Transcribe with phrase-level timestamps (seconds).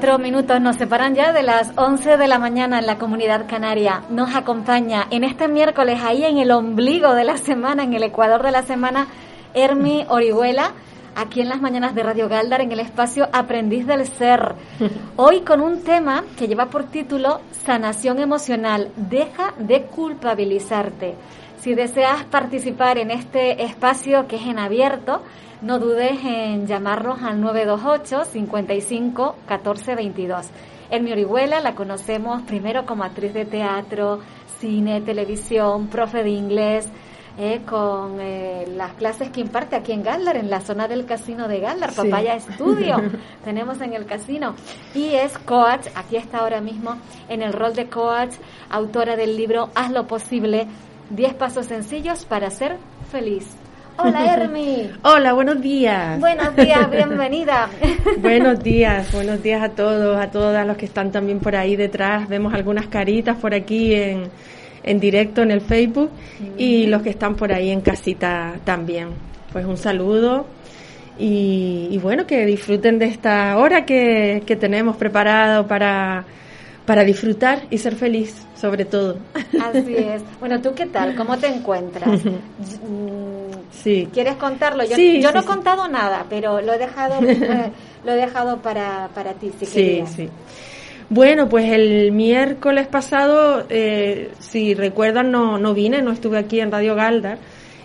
[0.00, 4.04] Cuatro minutos nos separan ya de las 11 de la mañana en la comunidad canaria.
[4.08, 8.42] Nos acompaña en este miércoles, ahí en el ombligo de la semana, en el ecuador
[8.42, 9.08] de la semana,
[9.52, 10.72] Hermi Orihuela,
[11.14, 14.54] aquí en las mañanas de Radio Galdar, en el espacio Aprendiz del Ser.
[15.16, 18.92] Hoy con un tema que lleva por título Sanación Emocional.
[18.96, 21.14] Deja de culpabilizarte.
[21.60, 25.20] Si deseas participar en este espacio que es en abierto,
[25.60, 30.46] no dudes en llamarnos al 928 55 14 22.
[31.02, 34.20] mi Orihuela la conocemos primero como actriz de teatro,
[34.58, 36.88] cine, televisión, profe de inglés,
[37.36, 41.46] eh, con eh, las clases que imparte aquí en Galdar, en la zona del casino
[41.46, 42.96] de Galdar, Papaya Estudio,
[43.44, 44.54] tenemos en el casino.
[44.94, 46.96] Y es coach, aquí está ahora mismo
[47.28, 48.32] en el rol de coach,
[48.70, 50.66] autora del libro Haz lo posible,
[51.10, 52.76] 10 pasos sencillos para ser
[53.10, 53.56] feliz.
[53.96, 54.90] Hola, Hermi.
[55.02, 56.18] Hola, buenos días.
[56.20, 57.68] Buenos días, bienvenida.
[58.18, 62.28] buenos días, buenos días a todos, a todas los que están también por ahí detrás.
[62.28, 64.30] Vemos algunas caritas por aquí en,
[64.82, 66.10] en directo en el Facebook
[66.56, 69.08] y los que están por ahí en casita también.
[69.52, 70.46] Pues un saludo
[71.18, 76.24] y, bueno, que disfruten de esta hora que, que tenemos preparado para,
[76.90, 79.16] para disfrutar y ser feliz, sobre todo.
[79.62, 80.22] Así es.
[80.40, 81.14] Bueno, ¿tú qué tal?
[81.14, 82.20] ¿Cómo te encuentras?
[83.70, 84.08] Sí.
[84.12, 84.82] ¿Quieres contarlo?
[84.82, 87.70] Yo, yo no he contado nada, pero lo he dejado, eh,
[88.04, 90.28] lo he dejado para, para ti, si Sí, sí.
[91.08, 96.72] Bueno, pues el miércoles pasado, eh, si recuerdan, no, no vine, no estuve aquí en
[96.72, 97.38] Radio Galdar,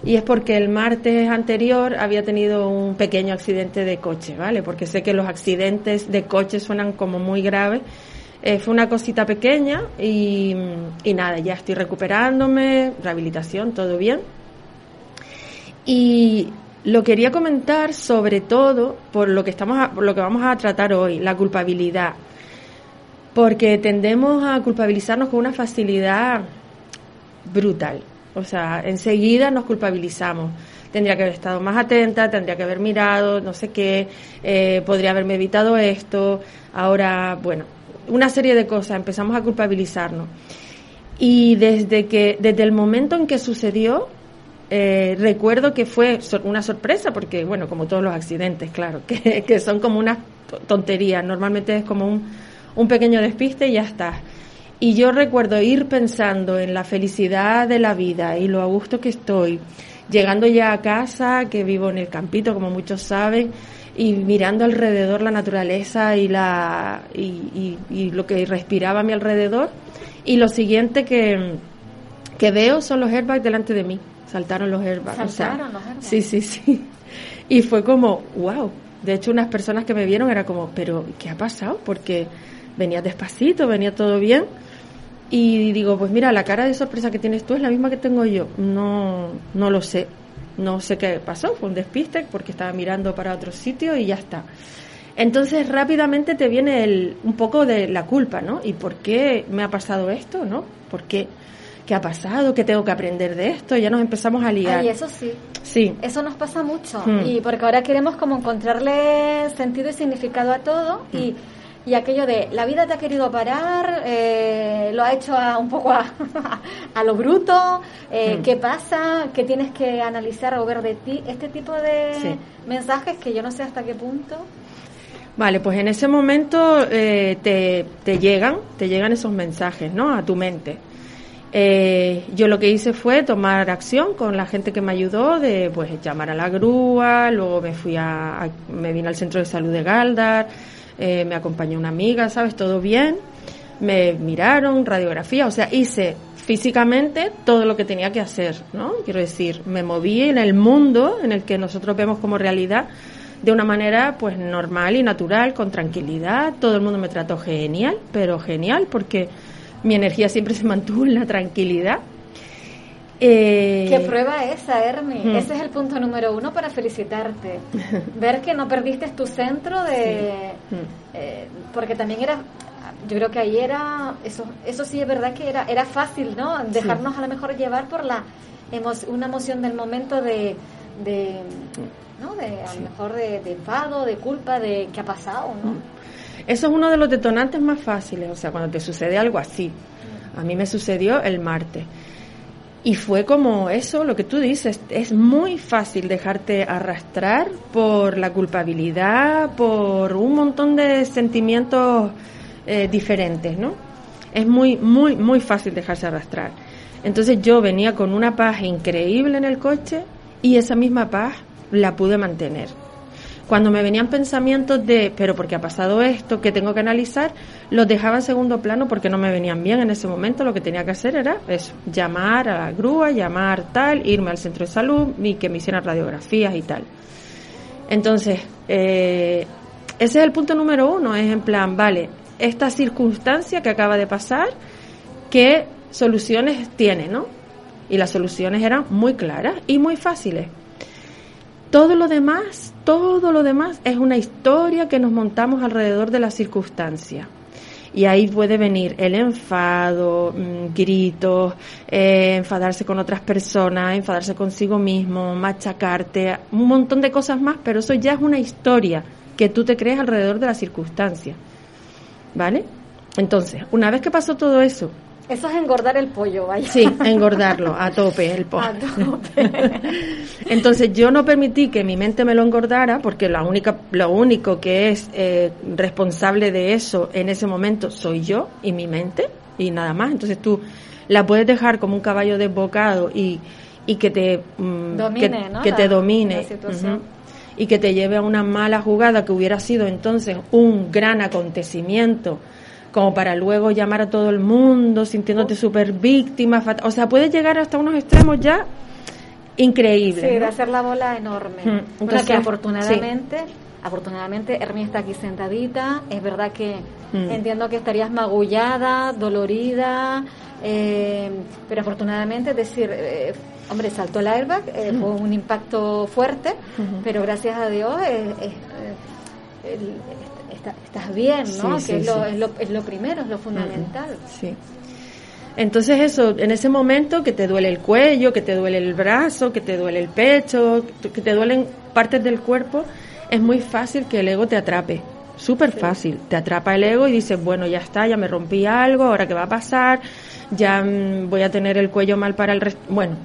[0.04, 4.64] y es porque el martes anterior había tenido un pequeño accidente de coche, ¿vale?
[4.64, 7.82] Porque sé que los accidentes de coche suenan como muy graves.
[8.46, 10.56] Eh, fue una cosita pequeña y,
[11.04, 14.22] y nada, ya estoy recuperándome, rehabilitación, todo bien
[15.86, 16.48] y
[16.84, 20.94] lo quería comentar sobre todo por lo que estamos por lo que vamos a tratar
[20.94, 22.14] hoy, la culpabilidad.
[23.34, 26.42] Porque tendemos a culpabilizarnos con una facilidad
[27.54, 28.02] brutal.
[28.34, 30.52] O sea, enseguida nos culpabilizamos.
[30.92, 34.08] Tendría que haber estado más atenta, tendría que haber mirado, no sé qué,
[34.42, 36.40] eh, podría haberme evitado esto.
[36.74, 37.66] Ahora, bueno,
[38.08, 40.28] una serie de cosas, empezamos a culpabilizarnos.
[41.18, 44.08] Y desde que, desde el momento en que sucedió,
[44.70, 49.80] eh, recuerdo que fue una sorpresa porque, bueno, como todos los accidentes, claro, que, son
[49.80, 50.18] como una
[50.68, 51.22] tontería.
[51.22, 52.24] Normalmente es como un,
[52.76, 54.22] un pequeño despiste y ya está.
[54.80, 59.00] Y yo recuerdo ir pensando en la felicidad de la vida y lo a gusto
[59.00, 59.60] que estoy,
[60.10, 63.52] llegando ya a casa, que vivo en el campito, como muchos saben,
[63.96, 69.70] y mirando alrededor la naturaleza y, la, y, y lo que respiraba a mi alrededor.
[70.26, 71.56] Y lo siguiente que,
[72.38, 74.00] que veo son los airbags delante de mí
[74.36, 75.18] saltaron los airbags.
[75.18, 76.06] Saltaron los airbags.
[76.06, 76.86] Sí, sí, sí.
[77.48, 78.70] Y fue como, wow.
[79.02, 81.80] De hecho, unas personas que me vieron era como, pero ¿qué ha pasado?
[81.86, 82.28] Porque
[82.76, 84.46] venía despacito, venía todo bien.
[85.30, 87.98] Y digo, pues mira, la cara de sorpresa que tienes tú es la misma que
[87.98, 88.48] tengo yo.
[88.58, 90.08] No, no lo sé.
[90.58, 91.56] No sé qué pasó.
[91.56, 94.44] Fue un despiste porque estaba mirando para otro sitio y ya está.
[95.16, 98.62] Entonces rápidamente te viene el, un poco de la culpa, ¿no?
[98.64, 100.66] ¿Y por qué me ha pasado esto, no?
[100.90, 101.28] ¿Por qué?
[101.86, 102.54] ¿qué ha pasado?
[102.54, 103.78] ¿Qué tengo que aprender de esto?
[103.78, 104.84] Ya nos empezamos a liar.
[104.84, 105.32] Y eso sí.
[105.64, 105.96] Sí.
[106.02, 107.04] Eso nos pasa mucho.
[107.06, 107.26] Hmm.
[107.26, 111.36] Y porque ahora queremos como encontrarle sentido y significado a todo y, hmm.
[111.86, 115.70] Y aquello de la vida te ha querido parar, eh, lo ha hecho a, un
[115.70, 116.06] poco a,
[116.94, 118.42] a lo bruto, eh, hmm.
[118.42, 119.28] ¿qué pasa?
[119.34, 121.24] ¿Qué tienes que analizar o ver de ti?
[121.28, 122.38] Este tipo de
[122.68, 124.36] mensajes que yo no sé hasta qué punto.
[125.38, 130.14] Vale, pues en ese momento eh, te, te llegan, te llegan esos mensajes, ¿no?
[130.16, 130.78] A tu mente.
[131.58, 135.72] Eh, yo lo que hice fue tomar acción con la gente que me ayudó, de
[135.74, 139.72] pues llamar a la grúa, luego me fui a, me vine al centro de salud
[139.72, 140.48] de Galdar,
[140.98, 142.56] eh, me acompañó una amiga, ¿sabes?
[142.56, 143.18] Todo bien.
[143.80, 146.16] me miraron, radiografía, o sea, hice
[146.46, 148.94] físicamente todo lo que tenía que hacer, ¿no?
[149.04, 152.88] Quiero decir, me moví en el mundo en el que nosotros vemos como realidad
[153.42, 157.98] de una manera pues normal y natural, con tranquilidad, todo el mundo me trató genial,
[158.12, 159.28] pero genial porque
[159.84, 162.00] mi energía siempre se mantuvo en la tranquilidad.
[163.20, 165.38] Eh, ¿Qué prueba esa, Hermi?
[165.38, 167.60] Ese es el punto número uno para felicitarte.
[168.20, 170.52] Ver que no perdiste tu centro de...
[171.14, 172.40] Eh, porque también era
[173.08, 176.64] yo creo que ahí era, eso, eso sí es verdad que era, era fácil, ¿no?
[176.64, 178.24] Dejarnos a lo mejor llevar por la
[179.08, 180.56] una emoción del momento de,
[181.04, 181.40] de
[182.22, 182.36] ¿no?
[182.36, 185.72] De, a lo mejor de, enfado, de culpa, de qué ha pasado, ¿no?
[185.72, 185.82] Mm.
[186.48, 189.72] Eso es uno de los detonantes más fáciles, o sea, cuando te sucede algo así.
[190.38, 191.86] A mí me sucedió el martes.
[192.86, 198.32] Y fue como eso, lo que tú dices, es muy fácil dejarte arrastrar por la
[198.32, 202.12] culpabilidad, por un montón de sentimientos
[202.68, 203.74] eh, diferentes, ¿no?
[204.32, 206.52] Es muy, muy, muy fácil dejarse arrastrar.
[207.04, 210.04] Entonces yo venía con una paz increíble en el coche
[210.44, 211.34] y esa misma paz
[211.72, 212.70] la pude mantener.
[213.48, 217.32] Cuando me venían pensamientos de, pero porque ha pasado esto, que tengo que analizar,
[217.70, 220.44] los dejaba en segundo plano porque no me venían bien en ese momento.
[220.44, 224.38] Lo que tenía que hacer era eso, llamar a la grúa, llamar tal, irme al
[224.38, 226.84] centro de salud y que me hicieran radiografías y tal.
[227.88, 229.46] Entonces, eh,
[230.00, 232.10] ese es el punto número uno, es en plan, vale,
[232.40, 234.48] esta circunstancia que acaba de pasar,
[235.30, 237.28] ¿qué soluciones tiene, no?
[237.90, 240.48] Y las soluciones eran muy claras y muy fáciles.
[241.72, 246.32] Todo lo demás, todo lo demás es una historia que nos montamos alrededor de la
[246.32, 247.28] circunstancia.
[247.94, 251.54] Y ahí puede venir el enfado, mm, gritos,
[251.88, 257.80] eh, enfadarse con otras personas, enfadarse consigo mismo, machacarte, un montón de cosas más, pero
[257.80, 259.04] eso ya es una historia
[259.38, 261.36] que tú te crees alrededor de la circunstancia.
[262.34, 262.66] ¿Vale?
[263.18, 264.92] Entonces, una vez que pasó todo eso.
[265.28, 266.68] Eso es engordar el pollo, vaya.
[266.68, 269.20] Sí, engordarlo a tope, el pollo.
[270.50, 274.60] Entonces yo no permití que mi mente me lo engordara porque la única, lo único
[274.60, 279.72] que es eh, responsable de eso en ese momento soy yo y mi mente y
[279.72, 280.12] nada más.
[280.12, 280.62] Entonces tú
[281.08, 283.40] la puedes dejar como un caballo desbocado y,
[283.88, 286.46] y que te mm, domine, que, te domine
[287.58, 292.40] y que te lleve a una mala jugada que hubiera sido entonces un gran acontecimiento
[292.96, 296.64] como para luego llamar a todo el mundo sintiéndote súper víctima.
[296.84, 298.66] O sea, puede llegar hasta unos extremos ya
[299.58, 300.24] increíbles.
[300.24, 301.84] Sí, de hacer la bola enorme.
[302.00, 303.44] Mm, que afortunadamente,
[303.84, 306.04] afortunadamente Hermi está aquí sentadita.
[306.10, 306.78] Es verdad que
[307.12, 307.32] mm.
[307.32, 310.24] entiendo que estarías magullada, dolorida,
[310.64, 311.30] eh,
[311.68, 313.34] pero afortunadamente, es decir, eh,
[313.70, 316.56] hombre, saltó el airbag, eh, fue un impacto fuerte,
[317.04, 317.98] pero gracias a Dios
[320.86, 321.78] estás bien, ¿no?
[321.78, 324.18] que es, lo, es, lo, es, lo, primero, es lo fundamental.
[324.40, 324.54] Sí.
[325.58, 329.54] Entonces eso, en ese momento que te duele el cuello, que te duele el brazo,
[329.54, 332.84] que te duele el pecho, que te duelen partes del cuerpo,
[333.30, 335.02] es muy fácil que el ego te atrape.
[335.38, 336.18] Súper fácil.
[336.30, 339.34] Te atrapa el ego y dices, bueno, ya está, ya me rompí algo, ahora qué
[339.34, 340.00] va a pasar,
[340.52, 342.80] ya mm, voy a tener el cuello mal para el resto.
[342.90, 343.16] Bueno,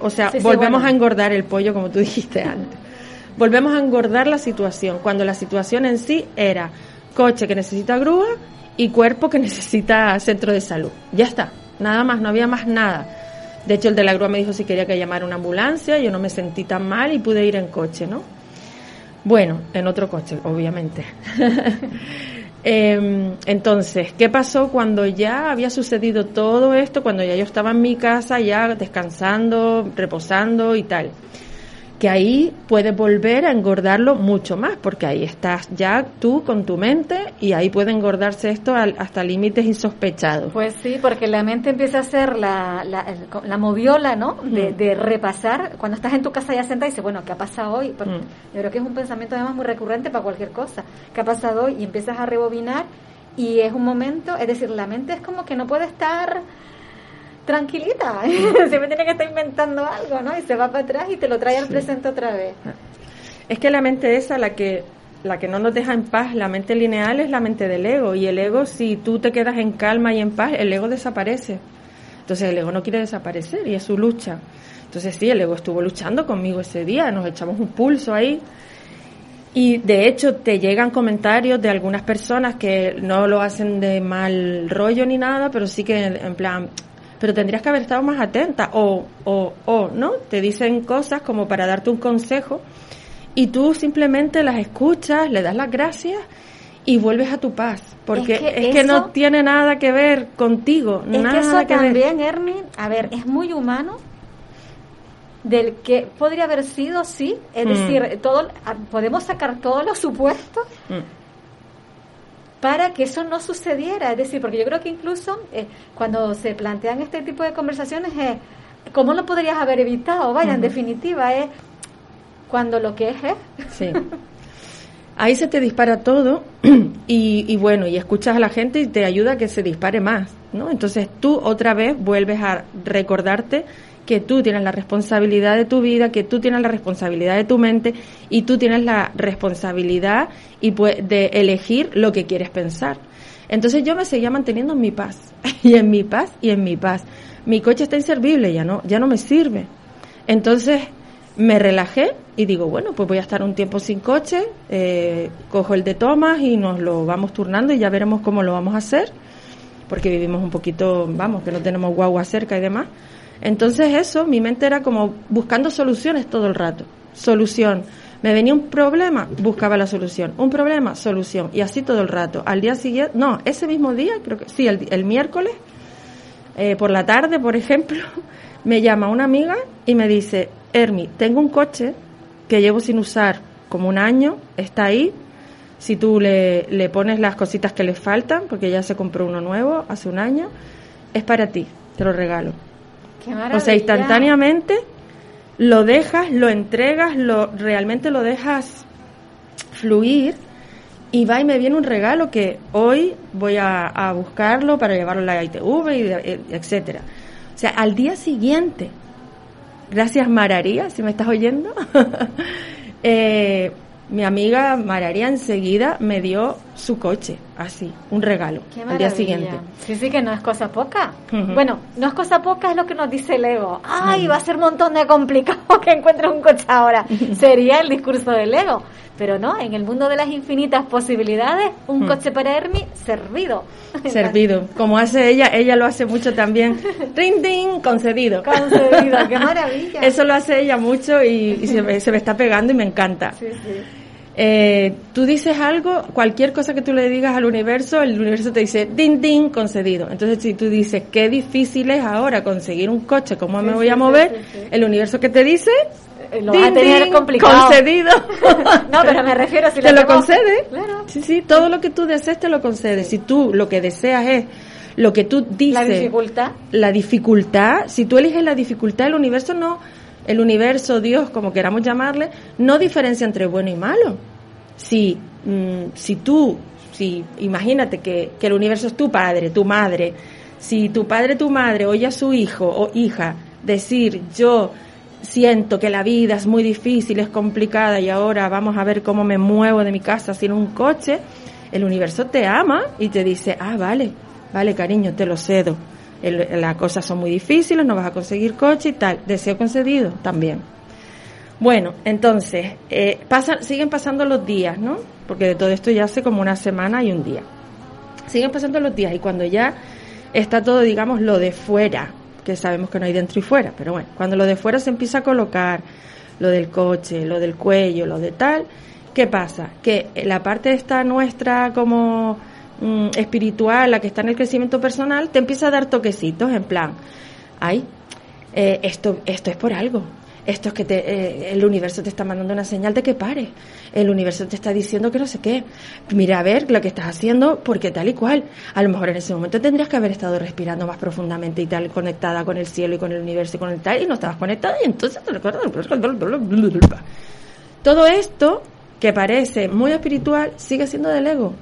[0.00, 2.78] o sea, volvemos a engordar el pollo como tú dijiste antes.
[3.36, 6.70] Volvemos a engordar la situación, cuando la situación en sí era
[7.16, 8.26] coche que necesita grúa
[8.76, 10.90] y cuerpo que necesita centro de salud.
[11.12, 13.08] Ya está, nada más, no había más nada.
[13.66, 16.12] De hecho, el de la grúa me dijo si quería que llamara una ambulancia, yo
[16.12, 18.22] no me sentí tan mal y pude ir en coche, ¿no?
[19.24, 21.04] Bueno, en otro coche, obviamente.
[22.68, 27.00] Em, entonces, ¿qué pasó cuando ya había sucedido todo esto?
[27.00, 31.12] Cuando ya yo estaba en mi casa, ya descansando, reposando y tal
[31.98, 36.76] que ahí puedes volver a engordarlo mucho más, porque ahí estás ya tú con tu
[36.76, 40.52] mente y ahí puede engordarse esto hasta límites insospechados.
[40.52, 44.34] Pues sí, porque la mente empieza a ser la, la, moviola, ¿no?
[44.42, 44.76] De, mm.
[44.76, 45.76] de, repasar.
[45.78, 47.94] Cuando estás en tu casa ya sentada y dices, bueno, ¿qué ha pasado hoy?
[47.96, 48.54] Porque mm.
[48.54, 50.84] Yo creo que es un pensamiento además muy recurrente para cualquier cosa.
[51.14, 51.76] ¿Qué ha pasado hoy?
[51.78, 52.84] Y empiezas a rebobinar
[53.36, 56.42] y es un momento, es decir, la mente es como que no puede estar
[57.46, 58.22] tranquilita,
[58.68, 60.36] siempre tiene que estar inventando algo, ¿no?
[60.36, 62.54] Y se va para atrás y te lo trae al presente otra vez.
[63.48, 64.84] Es que la mente esa, la que
[65.22, 68.14] la que no nos deja en paz, la mente lineal es la mente del ego
[68.14, 71.58] y el ego si tú te quedas en calma y en paz, el ego desaparece.
[72.20, 74.38] Entonces el ego no quiere desaparecer y es su lucha.
[74.84, 78.40] Entonces sí, el ego estuvo luchando conmigo ese día, nos echamos un pulso ahí.
[79.54, 84.68] Y de hecho te llegan comentarios de algunas personas que no lo hacen de mal
[84.68, 86.68] rollo ni nada, pero sí que en plan,
[87.18, 90.12] pero tendrías que haber estado más atenta o, o, o, ¿no?
[90.28, 92.60] Te dicen cosas como para darte un consejo
[93.34, 96.18] y tú simplemente las escuchas, le das las gracias
[96.84, 101.20] y vuelves a tu paz, porque es que, no tiene nada que ver contigo, es
[101.20, 103.98] nada que eso también, Hermin, a ver, es muy humano
[105.42, 107.68] del que podría haber sido, sí, es mm.
[107.68, 108.48] decir, todo,
[108.90, 111.25] podemos sacar todos los supuestos mm.
[112.60, 116.54] Para que eso no sucediera, es decir, porque yo creo que incluso eh, cuando se
[116.54, 118.36] plantean este tipo de conversaciones es,
[118.92, 120.32] ¿cómo lo podrías haber evitado?
[120.32, 121.46] Vaya, en definitiva, es
[122.48, 123.72] cuando lo que es es.
[123.72, 123.92] Sí.
[125.16, 126.44] ahí se te dispara todo
[127.06, 130.30] y, bueno, y escuchas a la gente y te ayuda a que se dispare más,
[130.52, 130.70] ¿no?
[130.70, 133.64] Entonces tú otra vez vuelves a recordarte
[134.06, 137.58] que tú tienes la responsabilidad de tu vida, que tú tienes la responsabilidad de tu
[137.58, 137.92] mente
[138.30, 140.28] y tú tienes la responsabilidad
[140.60, 142.98] y de elegir lo que quieres pensar.
[143.48, 145.18] Entonces yo me seguía manteniendo en mi paz,
[145.62, 147.04] y en mi paz, y en mi paz.
[147.44, 149.66] Mi coche está inservible, ya no, ya no me sirve.
[150.26, 150.82] Entonces
[151.36, 155.74] me relajé y digo, bueno, pues voy a estar un tiempo sin coche, eh, cojo
[155.74, 158.78] el de Tomás y nos lo vamos turnando y ya veremos cómo lo vamos a
[158.78, 159.12] hacer,
[159.88, 162.86] porque vivimos un poquito, vamos, que no tenemos guagua cerca y demás.
[163.40, 167.82] Entonces eso, mi mente era como buscando soluciones todo el rato, solución.
[168.22, 170.32] Me venía un problema, buscaba la solución.
[170.38, 171.50] Un problema, solución.
[171.52, 172.42] Y así todo el rato.
[172.46, 175.52] Al día siguiente, no, ese mismo día, creo que sí, el, miércoles,
[176.56, 177.98] eh, por la tarde, por ejemplo,
[178.64, 181.94] me llama una amiga y me dice, Hermi, tengo un coche
[182.48, 185.12] que llevo sin usar como un año, está ahí.
[185.78, 189.42] Si tú le, le pones las cositas que le faltan, porque ya se compró uno
[189.42, 190.48] nuevo hace un año,
[191.12, 191.66] es para ti,
[191.96, 192.52] te lo regalo.
[193.52, 194.78] O sea, instantáneamente
[195.58, 198.84] lo dejas, lo entregas, lo realmente lo dejas
[199.72, 200.34] fluir
[201.12, 205.34] y va y me viene un regalo que hoy voy a, buscarlo para llevarlo a
[205.34, 207.00] la ITV, y, etcétera.
[207.54, 208.90] O sea, al día siguiente
[209.90, 211.72] Gracias Mararía, si me estás oyendo.
[213.02, 213.70] eh,
[214.08, 219.58] mi amiga Mararía enseguida me dio su coche, así, un regalo, al día siguiente.
[219.80, 221.12] Sí, sí, que no es cosa poca.
[221.30, 223.80] Bueno, no es cosa poca, es lo que nos dice el ego.
[223.82, 227.04] Ay, va a ser un montón de complicado que encuentre un coche ahora.
[227.34, 228.82] Sería el discurso del ego.
[229.18, 233.64] Pero no, en el mundo de las infinitas posibilidades, un coche para Hermi servido.
[234.06, 236.78] Servido, como hace ella, ella lo hace mucho también.
[237.16, 237.80] ¡Ring, ding!
[237.80, 238.42] Concedido.
[238.42, 240.00] Concedido, qué maravilla.
[240.02, 243.32] Eso lo hace ella mucho y, se, me, se, me, está pegando y me encanta.
[243.32, 244.05] Sí, sí.
[244.38, 248.60] Eh, tú dices algo, cualquier cosa que tú le digas al universo, el universo te
[248.60, 250.08] dice, din, din, concedido.
[250.10, 253.96] Entonces, si tú dices, qué difícil es ahora conseguir un coche, ¿cómo me voy a
[253.96, 254.44] mover?
[254.70, 255.70] el universo que te dice,
[256.30, 257.66] eh, lo va a tener complicado.
[257.66, 258.10] Concedido.
[258.92, 260.66] no, pero me refiero si te lo, concede.
[260.68, 261.04] Claro.
[261.06, 263.04] Sí, sí, todo lo que tú desees te lo concede.
[263.04, 264.44] Si tú lo que deseas es
[264.96, 265.74] lo que tú dices.
[265.74, 266.52] La dificultad.
[266.72, 269.78] La dificultad, si tú eliges la dificultad, el universo no
[270.26, 274.16] el universo, Dios, como queramos llamarle, no diferencia entre bueno y malo.
[274.76, 276.56] Si, mm, si tú,
[276.92, 280.14] si imagínate que, que el universo es tu padre, tu madre,
[280.58, 284.72] si tu padre, tu madre oye a su hijo o hija decir yo
[285.22, 289.24] siento que la vida es muy difícil, es complicada y ahora vamos a ver cómo
[289.24, 291.18] me muevo de mi casa sin un coche,
[291.72, 294.12] el universo te ama y te dice, ah, vale,
[294.52, 295.76] vale cariño, te lo cedo
[296.30, 299.20] las cosas son muy difíciles, no vas a conseguir coche y tal.
[299.26, 300.60] Deseo concedido también.
[301.58, 303.18] Bueno, entonces, eh,
[303.60, 304.98] siguen pasando los días, ¿no?
[305.26, 307.42] Porque de todo esto ya hace como una semana y un día.
[308.26, 309.74] Siguen pasando los días y cuando ya
[310.32, 312.10] está todo, digamos, lo de fuera,
[312.44, 314.90] que sabemos que no hay dentro y fuera, pero bueno, cuando lo de fuera se
[314.90, 315.80] empieza a colocar,
[316.38, 318.66] lo del coche, lo del cuello, lo de tal,
[319.14, 319.70] ¿qué pasa?
[319.82, 322.38] Que la parte esta nuestra como
[322.80, 326.64] Mm, espiritual, la que está en el crecimiento personal, te empieza a dar toquecitos en
[326.64, 326.92] plan,
[327.58, 327.84] ay,
[328.54, 330.02] eh, esto, esto es por algo.
[330.44, 333.48] Esto es que te, eh, el universo te está mandando una señal de que pare.
[333.92, 335.64] El universo te está diciendo que no sé qué.
[336.14, 338.44] Mira a ver lo que estás haciendo porque tal y cual.
[338.74, 341.88] A lo mejor en ese momento tendrías que haber estado respirando más profundamente y tal,
[341.88, 344.36] conectada con el cielo y con el universo y con el tal, y no estabas
[344.36, 345.20] conectada y entonces
[347.82, 348.62] Todo esto
[349.00, 351.54] que parece muy espiritual sigue siendo del ego.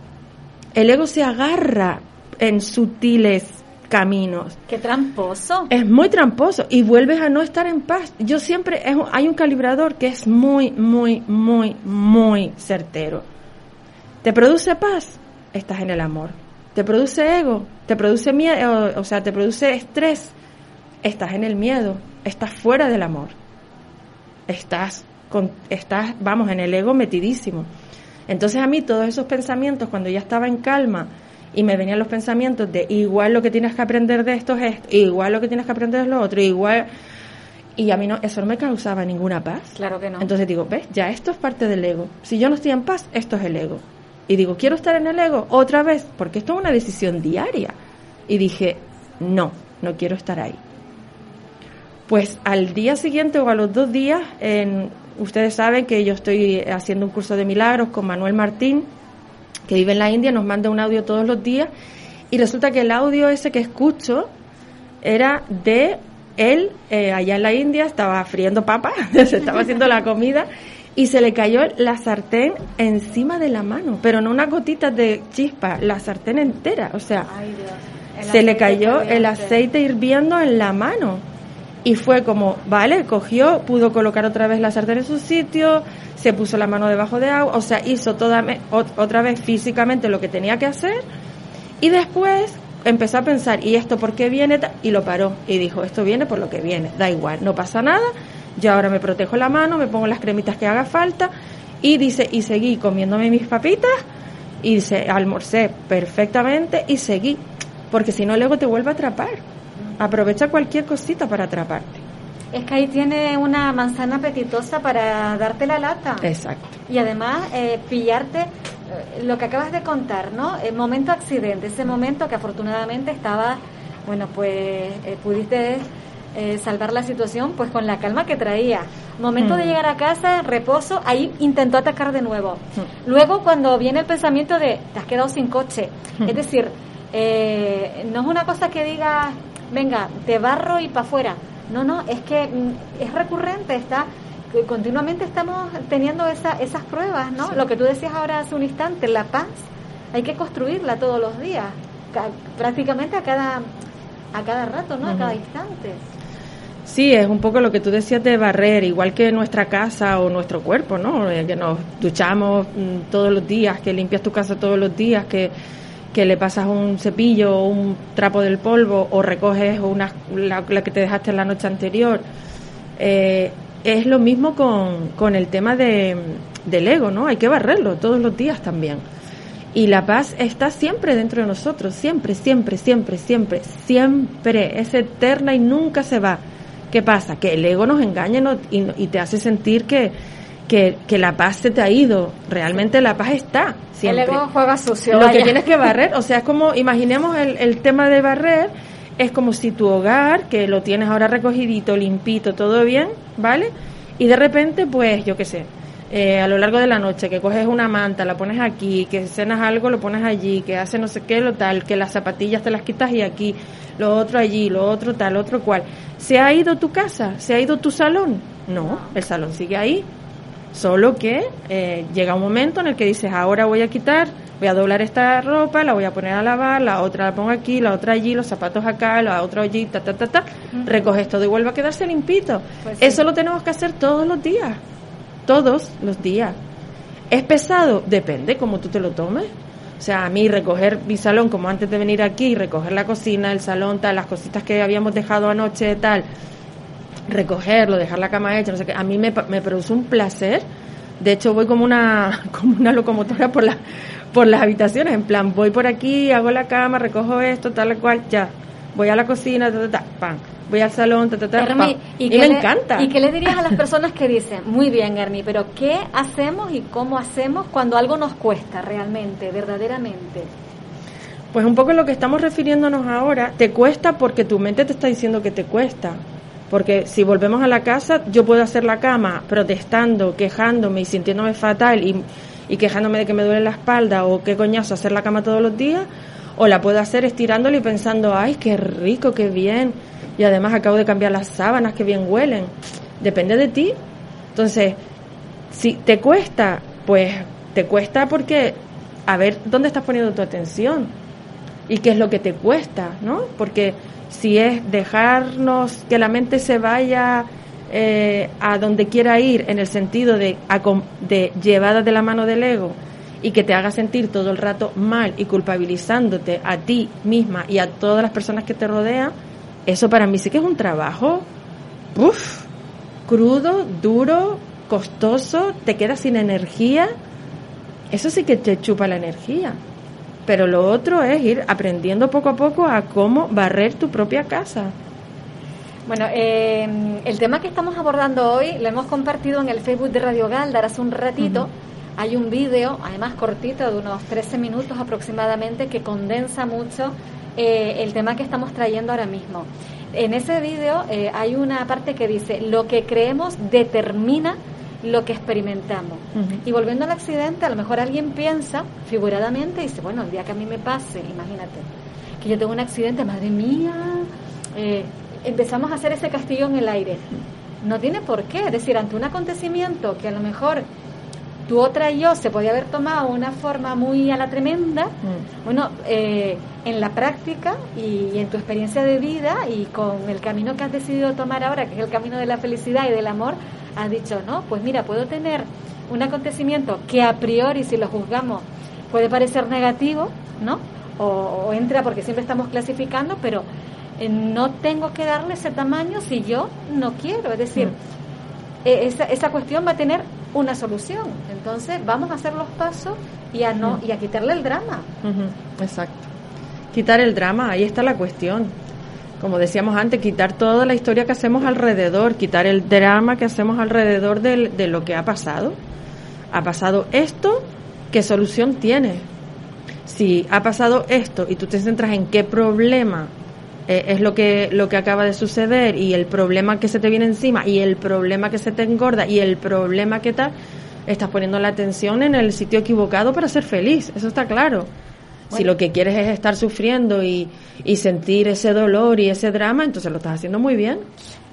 [0.74, 2.00] El ego se agarra
[2.38, 4.58] en sutiles caminos.
[4.66, 5.66] Qué tramposo.
[5.70, 8.12] Es muy tramposo y vuelves a no estar en paz.
[8.18, 13.22] Yo siempre, hay un calibrador que es muy, muy, muy, muy certero.
[14.22, 15.18] ¿Te produce paz?
[15.52, 16.30] Estás en el amor.
[16.74, 17.66] ¿Te produce ego?
[17.86, 18.92] ¿Te produce miedo?
[18.96, 20.32] O sea, ¿te produce estrés?
[21.04, 21.96] Estás en el miedo.
[22.24, 23.28] Estás fuera del amor.
[24.48, 27.64] Estás, con, estás, vamos, en el ego metidísimo.
[28.28, 31.08] Entonces a mí todos esos pensamientos, cuando ya estaba en calma
[31.54, 34.74] y me venían los pensamientos de igual lo que tienes que aprender de esto es
[34.74, 36.86] esto, igual lo que tienes que aprender de lo otro, igual...
[37.76, 39.72] Y a mí no, eso no me causaba ninguna paz.
[39.74, 40.20] Claro que no.
[40.20, 42.06] Entonces digo, ves, ya esto es parte del ego.
[42.22, 43.80] Si yo no estoy en paz, esto es el ego.
[44.28, 47.74] Y digo, quiero estar en el ego otra vez, porque esto es una decisión diaria.
[48.28, 48.76] Y dije,
[49.18, 49.50] no,
[49.82, 50.54] no quiero estar ahí.
[52.06, 56.60] Pues al día siguiente o a los dos días, en, ustedes saben que yo estoy
[56.60, 58.84] haciendo un curso de milagros con Manuel Martín,
[59.66, 61.68] que vive en la India, nos manda un audio todos los días
[62.30, 64.28] y resulta que el audio ese que escucho
[65.02, 65.98] era de
[66.36, 70.46] él eh, allá en la India, estaba friendo papas, se estaba haciendo la comida
[70.96, 75.22] y se le cayó la sartén encima de la mano, pero no una gotita de
[75.32, 77.26] chispa, la sartén entera, o sea,
[78.20, 81.33] se le cayó el aceite hirviendo en la mano.
[81.84, 85.82] Y fue como, vale, cogió, pudo colocar otra vez la sartén en su sitio,
[86.16, 90.18] se puso la mano debajo de agua, o sea, hizo toda, otra vez físicamente lo
[90.20, 91.02] que tenía que hacer
[91.82, 92.54] y después
[92.86, 94.58] empezó a pensar, ¿y esto por qué viene?
[94.82, 97.82] Y lo paró y dijo, esto viene por lo que viene, da igual, no pasa
[97.82, 98.06] nada,
[98.58, 101.30] yo ahora me protejo la mano, me pongo las cremitas que haga falta
[101.82, 103.90] y dice, y seguí comiéndome mis papitas
[104.62, 107.36] y dice, almorcé perfectamente y seguí,
[107.90, 109.28] porque si no luego te vuelve a atrapar.
[109.98, 112.00] Aprovecha cualquier cosita para atraparte.
[112.52, 116.16] Es que ahí tiene una manzana apetitosa para darte la lata.
[116.22, 116.68] Exacto.
[116.88, 120.56] Y además eh, pillarte eh, lo que acabas de contar, ¿no?
[120.58, 123.56] El momento accidente, ese momento que afortunadamente estaba,
[124.06, 124.52] bueno, pues
[125.04, 125.78] eh, pudiste
[126.64, 128.80] salvar la situación pues con la calma que traía.
[129.20, 129.66] Momento de mm.
[129.68, 132.54] llegar a casa, reposo, ahí intentó atacar de nuevo.
[132.54, 133.08] Mm.
[133.08, 135.90] Luego cuando viene el pensamiento de, te has quedado sin coche.
[136.18, 136.28] Mm.
[136.28, 136.68] Es decir,
[138.12, 139.30] no es una cosa que diga
[139.74, 141.34] venga, te barro y para afuera.
[141.72, 144.06] No, no, es que mm, es recurrente, está
[144.62, 147.52] continuamente estamos teniendo esa, esas pruebas, ¿no?
[147.54, 149.46] Lo que tú decías ahora hace un instante, la paz,
[150.12, 151.66] hay que construirla todos los días,
[152.56, 153.60] prácticamente a cada,
[154.32, 155.08] a cada rato, ¿no?
[155.08, 155.92] A cada instante.
[156.84, 160.30] Sí, es un poco lo que tú decías de barrer, igual que nuestra casa o
[160.30, 161.28] nuestro cuerpo, ¿no?
[161.30, 165.24] Eh, que nos duchamos mm, todos los días, que limpias tu casa todos los días,
[165.24, 165.50] que
[166.14, 170.90] que le pasas un cepillo o un trapo del polvo o recoges una, la, que
[170.90, 172.20] te dejaste la noche anterior.
[172.98, 173.50] Eh,
[173.82, 176.16] es lo mismo con, con el tema de,
[176.64, 177.26] del ego, ¿no?
[177.26, 178.98] Hay que barrerlo todos los días también.
[179.74, 184.80] Y la paz está siempre dentro de nosotros, siempre, siempre, siempre, siempre, siempre.
[184.80, 186.38] Es eterna y nunca se va.
[186.92, 187.36] ¿Qué pasa?
[187.36, 190.12] Que el ego nos engaña y te hace sentir que,
[190.68, 192.32] que, que, la paz se te ha ido.
[192.48, 193.74] Realmente la paz está.
[193.92, 194.24] Siempre.
[194.24, 195.18] El ego juega sucio.
[195.18, 198.70] Lo que tienes que barrer, o sea, es como, imaginemos el, el tema de barrer,
[199.18, 203.70] es como si tu hogar, que lo tienes ahora recogidito, limpito, todo bien, ¿vale?
[204.18, 205.66] Y de repente, pues, yo qué sé,
[206.10, 209.26] eh, a lo largo de la noche, que coges una manta, la pones aquí, que
[209.26, 212.62] cenas algo, lo pones allí, que hace no sé qué, lo tal, que las zapatillas
[212.62, 213.54] te las quitas y aquí,
[213.98, 215.82] lo otro allí, lo otro tal, otro cual.
[216.18, 217.34] ¿Se ha ido tu casa?
[217.38, 218.40] ¿Se ha ido tu salón?
[218.68, 220.04] No, el salón sigue ahí,
[220.74, 224.26] Solo que eh, llega un momento en el que dices, ahora voy a quitar,
[224.58, 227.50] voy a doblar esta ropa, la voy a poner a lavar, la otra la pongo
[227.50, 230.44] aquí, la otra allí, los zapatos acá, la otra allí, ta, ta, ta, ta.
[230.84, 232.60] Recoges todo y vuelve a quedarse limpito.
[232.82, 234.76] Pues Eso lo tenemos que hacer todos los días.
[235.46, 236.52] Todos los días.
[237.30, 238.02] ¿Es pesado?
[238.04, 239.46] Depende, como tú te lo tomes.
[239.96, 243.52] O sea, a mí recoger mi salón, como antes de venir aquí, recoger la cocina,
[243.52, 246.24] el salón, tal, las cositas que habíamos dejado anoche, tal,
[247.28, 250.62] recogerlo, dejar la cama hecha, no sé qué, a mí me, me produce un placer.
[251.20, 253.76] De hecho, voy como una, como una locomotora por, la,
[254.32, 258.22] por las habitaciones, en plan, voy por aquí, hago la cama, recojo esto, tal cual,
[258.28, 258.48] ya.
[258.96, 260.34] Voy a la cocina, ta, ta, ta,
[260.70, 261.66] Voy al salón, ta, ta, ta,
[262.18, 263.02] ¿y, me encanta.
[263.02, 266.72] ¿Y qué le dirías a las personas que dicen, muy bien, Ernie, pero qué hacemos
[266.72, 270.44] y cómo hacemos cuando algo nos cuesta realmente, verdaderamente?
[271.52, 275.06] Pues un poco lo que estamos refiriéndonos ahora, te cuesta porque tu mente te está
[275.06, 276.12] diciendo que te cuesta.
[276.70, 281.54] Porque si volvemos a la casa, yo puedo hacer la cama protestando, quejándome y sintiéndome
[281.54, 282.22] fatal y,
[282.68, 285.60] y quejándome de que me duele la espalda o qué coñazo hacer la cama todos
[285.60, 286.04] los días,
[286.56, 289.92] o la puedo hacer estirándole y pensando, ay, qué rico, qué bien.
[290.38, 292.64] Y además acabo de cambiar las sábanas, que bien huelen.
[293.20, 293.92] Depende de ti.
[294.50, 294.94] Entonces,
[295.70, 297.34] si te cuesta, pues
[297.74, 298.74] te cuesta porque
[299.26, 301.06] a ver dónde estás poniendo tu atención
[301.88, 303.42] y qué es lo que te cuesta, ¿no?
[303.58, 303.94] Porque
[304.40, 307.44] si es dejarnos que la mente se vaya
[307.92, 310.56] eh, a donde quiera ir en el sentido de,
[311.28, 312.92] de llevada de la mano del ego
[313.42, 317.78] y que te haga sentir todo el rato mal y culpabilizándote a ti misma y
[317.78, 319.32] a todas las personas que te rodean,
[319.86, 321.42] eso para mí sí que es un trabajo
[322.16, 322.62] uf,
[323.26, 327.08] crudo, duro, costoso, te quedas sin energía.
[328.10, 329.74] Eso sí que te chupa la energía.
[330.46, 334.90] Pero lo otro es ir aprendiendo poco a poco a cómo barrer tu propia casa.
[336.06, 336.86] Bueno, eh,
[337.24, 340.84] el tema que estamos abordando hoy lo hemos compartido en el Facebook de Radio Galdar
[340.84, 341.68] hace un ratito,
[342.18, 347.10] hay un vídeo, además cortito, de unos 13 minutos aproximadamente, que condensa mucho
[347.56, 349.64] eh, el tema que estamos trayendo ahora mismo.
[350.12, 354.56] En ese vídeo eh, hay una parte que dice, lo que creemos determina
[355.04, 356.18] lo que experimentamos.
[356.64, 360.44] Y volviendo al accidente, a lo mejor alguien piensa figuradamente y dice, bueno, el día
[360.44, 361.78] que a mí me pase, imagínate,
[362.42, 363.94] que yo tengo un accidente, madre mía,
[364.76, 365.04] eh,
[365.44, 367.18] empezamos a hacer ese castillo en el aire.
[367.84, 370.82] No tiene por qué, es decir, ante un acontecimiento que a lo mejor
[371.68, 375.64] tu otra yo se podía haber tomado una forma muy a la tremenda, mm.
[375.64, 380.76] bueno, eh, en la práctica y, en tu experiencia de vida y con el camino
[380.76, 383.54] que has decidido tomar ahora, que es el camino de la felicidad y del amor,
[383.96, 385.64] has dicho, no, pues mira, puedo tener
[386.10, 388.60] un acontecimiento que a priori, si lo juzgamos,
[389.10, 390.28] puede parecer negativo,
[390.62, 390.78] ¿no?
[391.18, 393.62] O, entra porque siempre estamos clasificando, pero
[394.20, 397.52] eh, no tengo que darle ese tamaño si yo no quiero.
[397.52, 398.86] Es decir, mm.
[398.88, 400.22] e, esa, esa cuestión va a tener
[400.54, 401.26] una solución.
[401.52, 403.14] Entonces, vamos a hacer los pasos
[403.52, 405.00] y a no y a quitarle el drama.
[405.80, 406.28] Exacto.
[406.94, 408.66] Quitar el drama, ahí está la cuestión.
[409.40, 413.78] Como decíamos antes, quitar toda la historia que hacemos alrededor, quitar el drama que hacemos
[413.78, 415.74] alrededor de, de lo que ha pasado.
[416.52, 417.62] Ha pasado esto,
[418.12, 419.16] ¿qué solución tiene?
[420.06, 423.26] Si ha pasado esto y tú te centras en qué problema
[423.86, 427.10] eh, es lo que, lo que acaba de suceder y el problema que se te
[427.10, 430.52] viene encima y el problema que se te engorda y el problema que tal,
[431.06, 434.86] estás poniendo la atención en el sitio equivocado para ser feliz, eso está claro.
[435.50, 437.48] Si lo que quieres es estar sufriendo y,
[437.84, 440.98] y, sentir ese dolor y ese drama, entonces lo estás haciendo muy bien.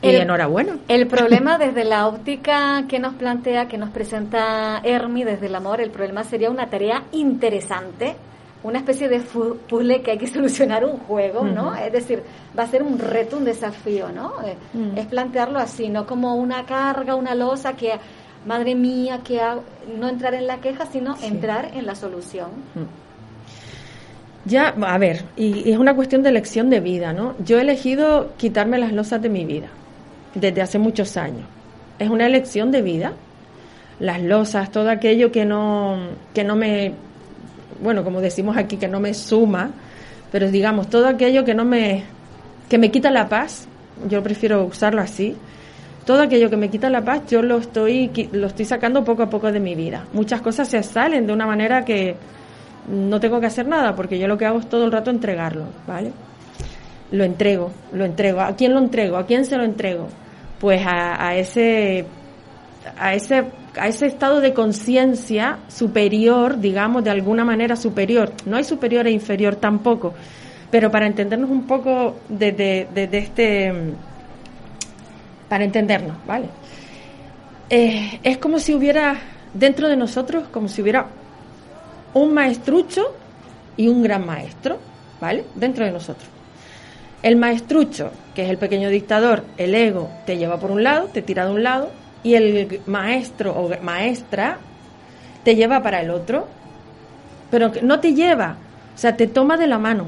[0.02, 0.78] y enhorabuena.
[0.88, 5.82] El problema desde la óptica que nos plantea, que nos presenta Hermi desde el amor,
[5.82, 8.16] el problema sería una tarea interesante
[8.64, 11.76] una especie de puzzle que hay que solucionar un juego, ¿no?
[11.76, 12.24] Es decir,
[12.58, 14.34] va a ser un reto, un desafío, ¿no?
[14.46, 14.56] Eh,
[14.96, 17.94] es plantearlo así, no como una carga, una losa que,
[18.46, 19.40] madre mía, que
[19.98, 22.50] no entrar en la queja, sino entrar en la solución.
[24.46, 27.36] Ya, a ver, y, es una cuestión de elección de vida, ¿no?
[27.44, 29.68] Yo he elegido quitarme las losas de mi vida
[30.34, 31.46] desde hace muchos años.
[32.00, 33.14] Es una elección de vida.
[34.00, 35.96] Las losas, todo aquello que no,
[36.34, 36.94] que no me
[37.82, 39.72] bueno, como decimos aquí, que no me suma,
[40.32, 42.04] pero digamos, todo aquello que no me,
[42.70, 43.68] que me quita la paz,
[44.08, 45.36] yo prefiero usarlo así,
[46.06, 49.30] todo aquello que me quita la paz, yo lo estoy, lo estoy sacando poco a
[49.30, 50.06] poco de mi vida.
[50.14, 52.16] Muchas cosas se salen de una manera que
[52.90, 55.66] no tengo que hacer nada, porque yo lo que hago es todo el rato entregarlo,
[55.88, 56.12] ¿vale?
[57.12, 58.42] Lo entrego, lo entrego.
[58.42, 59.18] ¿A quién lo entrego?
[59.18, 60.08] ¿A quién se lo entrego?
[60.60, 62.06] Pues a, a ese,
[62.98, 63.44] a ese
[63.78, 68.34] a ese estado de conciencia superior, digamos, de alguna manera superior.
[68.46, 70.14] No hay superior e inferior tampoco,
[70.70, 73.74] pero para entendernos un poco desde de, este...
[75.48, 76.48] para entendernos, ¿vale?
[77.70, 79.18] Eh, es como si hubiera
[79.54, 81.08] dentro de nosotros, como si hubiera
[82.14, 83.16] un maestrucho
[83.78, 84.80] y un gran maestro,
[85.20, 85.46] ¿vale?
[85.56, 86.28] Dentro de nosotros.
[87.24, 91.22] El maestrucho, que es el pequeño dictador, el ego, te lleva por un lado, te
[91.22, 91.92] tira de un lado,
[92.24, 94.58] y el maestro o maestra
[95.44, 96.48] te lleva para el otro,
[97.50, 98.58] pero no te lleva,
[98.94, 100.08] o sea, te toma de la mano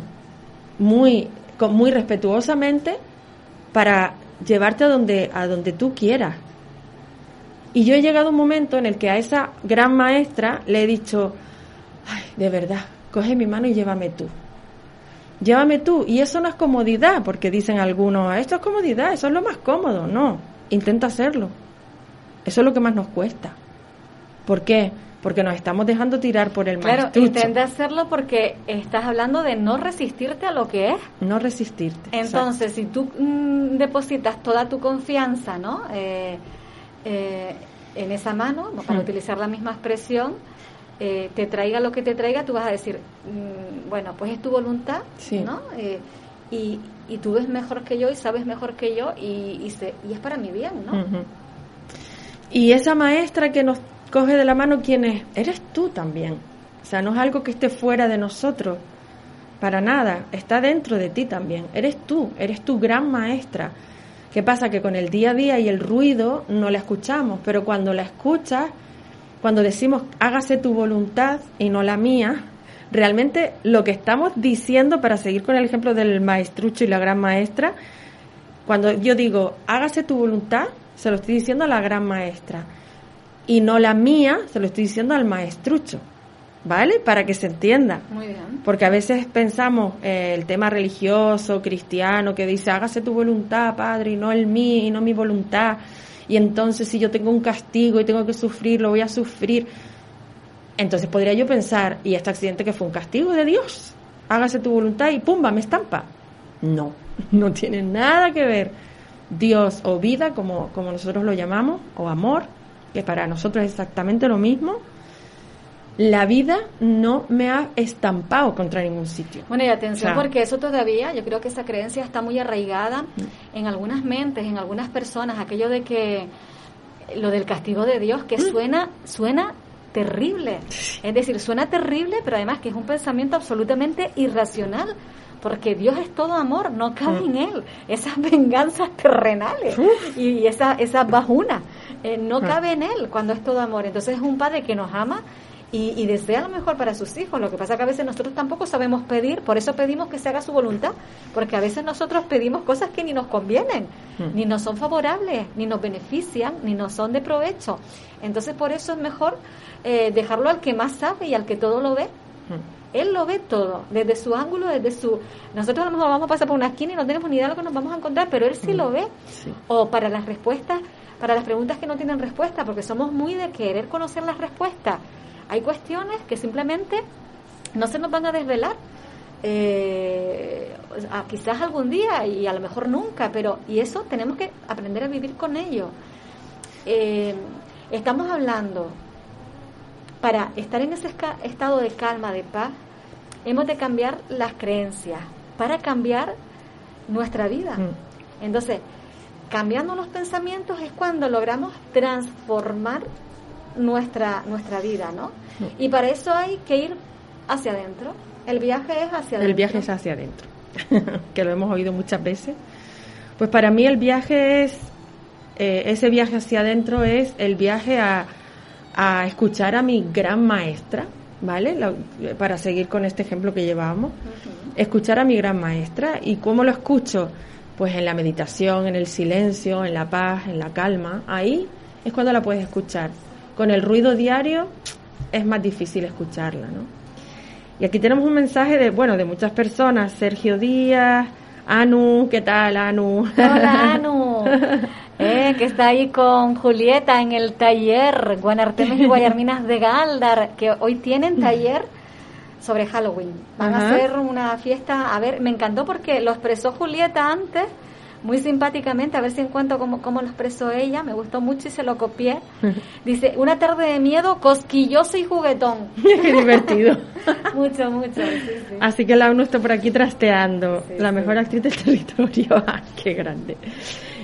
[0.79, 1.27] muy,
[1.59, 2.97] muy respetuosamente
[3.71, 4.13] para
[4.45, 6.35] llevarte a donde, a donde tú quieras.
[7.73, 10.83] Y yo he llegado a un momento en el que a esa gran maestra le
[10.83, 11.33] he dicho,
[12.07, 14.27] ay, de verdad, coge mi mano y llévame tú.
[15.41, 16.05] Llévame tú.
[16.07, 19.57] Y eso no es comodidad, porque dicen algunos, esto es comodidad, eso es lo más
[19.57, 20.05] cómodo.
[20.05, 20.37] No,
[20.69, 21.49] intenta hacerlo.
[22.45, 23.53] Eso es lo que más nos cuesta.
[24.45, 24.91] ¿Por qué?
[25.21, 29.77] Porque nos estamos dejando tirar por el Claro, intenta hacerlo porque estás hablando de no
[29.77, 30.97] resistirte a lo que es.
[31.21, 32.09] No resistirte.
[32.11, 35.83] Entonces, si tú mm, depositas toda tu confianza, ¿no?
[35.93, 36.37] Eh,
[37.05, 37.55] eh,
[37.95, 39.03] en esa mano, para hmm.
[39.03, 40.33] utilizar la misma expresión,
[40.99, 44.41] eh, te traiga lo que te traiga, tú vas a decir, mm, bueno, pues es
[44.41, 45.03] tu voluntad,
[45.45, 45.61] ¿no?
[46.51, 49.73] Y, y, tú ves mejor que yo y sabes mejor que yo y, y,
[50.07, 51.23] y es para mi bien, ¿no?
[52.53, 53.79] Y esa maestra que nos
[54.11, 55.23] coge de la mano, ¿quién es?
[55.33, 56.33] Eres tú también.
[56.83, 58.77] O sea, no es algo que esté fuera de nosotros,
[59.59, 61.65] para nada, está dentro de ti también.
[61.73, 63.71] Eres tú, eres tu gran maestra.
[64.31, 64.69] ¿Qué pasa?
[64.69, 68.03] Que con el día a día y el ruido no la escuchamos, pero cuando la
[68.03, 68.65] escuchas,
[69.41, 72.43] cuando decimos hágase tu voluntad y no la mía,
[72.91, 77.19] realmente lo que estamos diciendo, para seguir con el ejemplo del maestrucho y la gran
[77.19, 77.73] maestra,
[78.67, 80.67] cuando yo digo hágase tu voluntad,
[81.03, 82.63] se lo estoy diciendo a la gran maestra.
[83.45, 85.99] Y no la mía, se lo estoy diciendo al maestrucho.
[86.63, 87.01] ¿Vale?
[87.01, 87.99] Para que se entienda.
[88.09, 88.61] Muy bien.
[88.63, 94.11] Porque a veces pensamos eh, el tema religioso, cristiano, que dice, hágase tu voluntad, Padre,
[94.11, 95.77] y no el mío, y no mi voluntad.
[96.29, 99.67] Y entonces si yo tengo un castigo y tengo que sufrir, lo voy a sufrir.
[100.77, 103.93] Entonces podría yo pensar, ¿y este accidente que fue un castigo de Dios?
[104.29, 105.51] Hágase tu voluntad y ¡pumba!
[105.51, 106.05] me estampa.
[106.61, 106.93] No,
[107.33, 108.92] no tiene nada que ver
[109.37, 112.43] Dios o vida, como, como nosotros lo llamamos, o amor,
[112.93, 114.77] que para nosotros es exactamente lo mismo.
[115.97, 119.43] La vida no me ha estampado contra ningún sitio.
[119.47, 123.57] Bueno, y atención, porque eso todavía, yo creo que esa creencia está muy arraigada mm.
[123.57, 126.27] en algunas mentes, en algunas personas, aquello de que
[127.15, 128.41] lo del castigo de Dios, que mm.
[128.41, 129.53] suena, suena
[129.93, 130.59] terrible.
[131.03, 134.95] Es decir, suena terrible, pero además que es un pensamiento absolutamente irracional,
[135.43, 137.25] porque Dios es todo amor, no cabe mm.
[137.25, 139.77] en él esas venganzas terrenales
[140.15, 141.61] y esas esa bajunas,
[142.01, 142.45] eh, no mm.
[142.45, 143.85] cabe en él cuando es todo amor.
[143.85, 145.21] Entonces es un padre que nos ama
[145.73, 147.41] y, desea lo mejor para sus hijos.
[147.41, 150.29] Lo que pasa que a veces nosotros tampoco sabemos pedir, por eso pedimos que se
[150.29, 150.91] haga su voluntad,
[151.33, 153.87] porque a veces nosotros pedimos cosas que ni nos convienen,
[154.19, 154.35] mm.
[154.35, 157.79] ni nos son favorables, ni nos benefician, ni nos son de provecho.
[158.21, 159.39] Entonces por eso es mejor
[159.83, 162.07] eh, dejarlo al que más sabe y al que todo lo ve.
[162.93, 165.19] Él lo ve todo, desde su ángulo, desde su...
[165.55, 167.47] Nosotros a lo mejor vamos a pasar por una esquina y no tenemos ni idea
[167.47, 169.07] de lo que nos vamos a encontrar, pero él sí lo ve.
[169.67, 170.79] O para las respuestas,
[171.19, 174.99] para las preguntas que no tienen respuesta, porque somos muy de querer conocer las respuestas.
[175.49, 177.01] Hay cuestiones que simplemente
[177.73, 178.75] no se nos van a desvelar.
[179.41, 180.73] Eh,
[181.27, 185.07] quizás algún día y a lo mejor nunca, pero y eso tenemos que aprender a
[185.07, 185.89] vivir con ello.
[186.85, 187.33] Eh,
[187.91, 188.89] estamos hablando
[190.23, 191.09] para estar en ese
[191.43, 192.69] estado de calma, de paz,
[193.43, 195.19] hemos de cambiar las creencias
[195.57, 196.35] para cambiar
[197.09, 197.75] nuestra vida.
[197.75, 198.45] Mm.
[198.45, 198.79] Entonces,
[199.49, 203.01] cambiando los pensamientos es cuando logramos transformar
[203.75, 205.27] nuestra, nuestra vida, ¿no?
[205.59, 205.83] Mm.
[205.83, 206.95] Y para eso hay que ir
[207.49, 208.13] hacia adentro.
[208.47, 209.45] El viaje es hacia adentro.
[209.49, 210.47] El viaje es hacia adentro,
[211.33, 212.55] que lo hemos oído muchas veces.
[213.37, 214.79] Pues para mí el viaje es,
[215.57, 218.25] eh, ese viaje hacia adentro es el viaje a,
[218.95, 221.05] a escuchar a mi gran maestra,
[221.41, 221.77] ¿vale?
[222.37, 224.11] para seguir con este ejemplo que llevábamos,
[224.75, 227.29] escuchar a mi gran maestra y cómo lo escucho,
[227.77, 231.67] pues en la meditación, en el silencio, en la paz, en la calma, ahí
[232.05, 233.09] es cuando la puedes escuchar.
[233.55, 234.67] Con el ruido diario
[235.31, 237.03] es más difícil escucharla, ¿no?
[237.79, 241.27] Y aquí tenemos un mensaje de, bueno, de muchas personas, Sergio Díaz,
[241.65, 243.25] Anu, ¿qué tal, Anu?
[243.35, 244.45] Hola, Anu.
[245.19, 250.71] Eh, que está ahí con Julieta en el taller Guanartemes y Guayarminas de Galdar, que
[250.71, 251.85] hoy tienen taller
[252.59, 253.33] sobre Halloween.
[253.57, 257.65] Van a hacer una fiesta, a ver, me encantó porque lo expresó Julieta antes
[258.23, 261.71] muy simpáticamente, a ver si encuentro cómo, cómo lo expresó ella, me gustó mucho y
[261.71, 262.39] se lo copié.
[263.05, 265.89] Dice, una tarde de miedo, cosquilloso y juguetón.
[266.01, 266.97] Qué divertido.
[267.53, 268.21] mucho, mucho.
[268.79, 272.63] Así que la UNO está por aquí trasteando, la mejor actriz del territorio.
[272.65, 273.57] Ah, qué grande!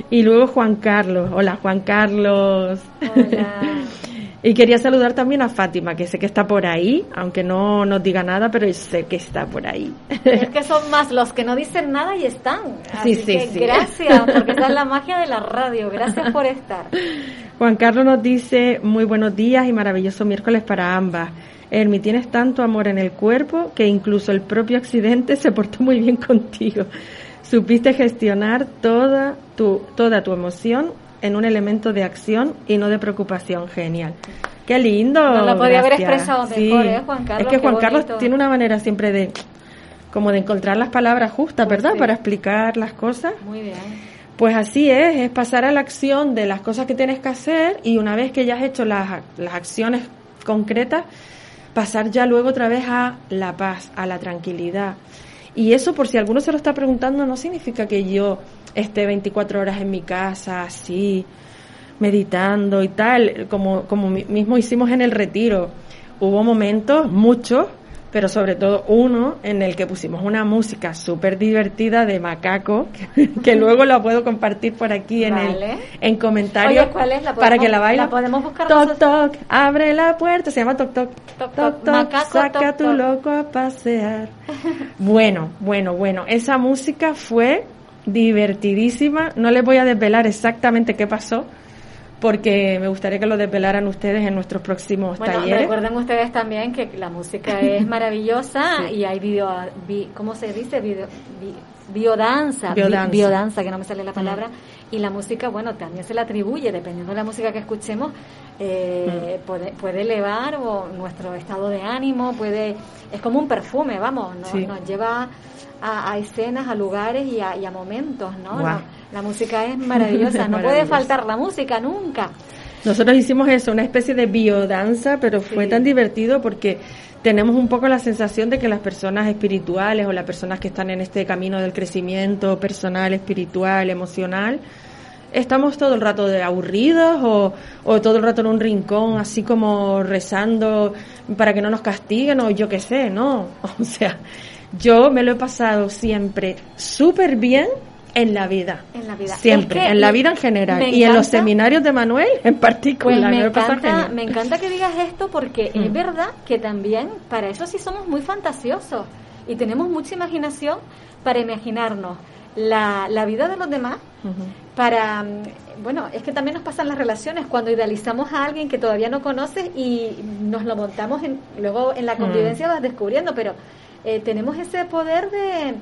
[0.10, 1.30] Y luego Juan Carlos.
[1.34, 2.80] Hola, Juan Carlos.
[3.16, 3.62] Hola.
[4.42, 8.02] Y quería saludar también a Fátima, que sé que está por ahí, aunque no nos
[8.02, 9.94] diga nada, pero sé que está por ahí.
[10.24, 12.78] Es que son más los que no dicen nada y están.
[12.94, 13.60] Así sí, sí, sí.
[13.60, 15.90] Gracias, porque esa es la magia de la radio.
[15.90, 16.86] Gracias por estar.
[17.58, 21.32] Juan Carlos nos dice, muy buenos días y maravilloso miércoles para ambas.
[21.70, 26.00] Hermi, tienes tanto amor en el cuerpo que incluso el propio accidente se portó muy
[26.00, 26.86] bien contigo.
[27.44, 33.00] Supiste gestionar toda tu, toda tu emoción en un elemento de acción y no de
[33.00, 33.68] preocupación.
[33.68, 34.14] Genial.
[34.66, 35.22] Qué lindo.
[35.22, 37.48] No lo podía haber expresado mejor, ¿eh, Juan Carlos?
[37.48, 39.32] Es que Juan Carlos tiene una manera siempre de
[40.12, 41.98] como de encontrar las palabras justas, pues ¿verdad?
[41.98, 43.34] Para explicar las cosas.
[43.46, 43.78] Muy bien.
[44.38, 47.80] Pues así es, es pasar a la acción de las cosas que tienes que hacer
[47.84, 50.04] y una vez que ya has hecho las, las acciones
[50.46, 51.04] concretas,
[51.74, 54.96] pasar ya luego otra vez a la paz, a la tranquilidad.
[55.56, 58.40] Y eso, por si alguno se lo está preguntando, no significa que yo
[58.76, 61.26] esté 24 horas en mi casa, así,
[62.00, 65.70] meditando y tal, como, como mismo hicimos en el retiro.
[66.20, 67.68] Hubo momentos, muchos,
[68.12, 72.88] pero sobre todo uno en el que pusimos una música súper divertida de macaco,
[73.44, 75.58] que, luego la puedo compartir por aquí en el
[76.02, 76.88] en comentarios
[77.36, 78.10] para que la bailen.
[78.10, 82.76] podemos buscar toc toc, abre la puerta, se llama toc toc, toc toc, toc saca
[82.76, 84.30] tu loco a pasear.
[84.98, 87.64] bueno, bueno, bueno, esa música fue
[88.06, 89.30] divertidísima.
[89.36, 91.46] No les voy a desvelar exactamente qué pasó,
[92.20, 95.62] porque me gustaría que lo desvelaran ustedes en nuestros próximos bueno, talleres.
[95.62, 99.50] Recuerden ustedes también que la música es maravillosa y hay video,
[100.14, 100.82] ¿cómo se dice?
[100.82, 101.08] Video,
[101.94, 103.64] biodanza, biodanza.
[103.64, 104.50] que no me sale la palabra,
[104.92, 108.12] y la música, bueno, también se le atribuye, dependiendo de la música que escuchemos,
[108.60, 112.76] eh, puede, puede elevar o nuestro estado de ánimo, puede,
[113.12, 115.28] es como un perfume, vamos, nos lleva
[115.82, 118.60] a, escenas, a lugares y a, momentos, ¿no?
[119.12, 122.30] La, música es maravillosa, no puede faltar la música nunca.
[122.86, 126.78] Nosotros hicimos eso, una especie de biodanza, pero fue tan divertido porque
[127.22, 130.90] tenemos un poco la sensación de que las personas espirituales o las personas que están
[130.90, 134.60] en este camino del crecimiento personal, espiritual, emocional,
[135.34, 139.44] estamos todo el rato de aburridos o, o, todo el rato en un rincón así
[139.44, 140.94] como rezando
[141.38, 143.48] para que no nos castiguen o yo qué sé, ¿no?
[143.80, 144.18] O sea,
[144.78, 147.68] yo me lo he pasado siempre súper bien
[148.16, 148.84] en la vida.
[148.94, 149.36] En la vida.
[149.36, 150.94] Siempre, en la vida en general.
[150.94, 153.20] Y en los seminarios de Manuel en particular.
[153.20, 155.94] Pues me, encanta, me encanta que digas esto porque es mm.
[155.94, 159.06] verdad que también para eso sí somos muy fantasiosos
[159.48, 160.80] y tenemos mucha imaginación
[161.24, 162.18] para imaginarnos
[162.56, 163.98] la, la vida de los demás,
[164.76, 168.78] para, mm, bueno, es que también nos pasan las relaciones cuando idealizamos a alguien que
[168.78, 170.10] todavía no conoces y
[170.42, 172.20] nos lo montamos, en, luego en la mm.
[172.20, 173.54] convivencia vas descubriendo, pero
[174.04, 175.76] eh, tenemos ese poder de,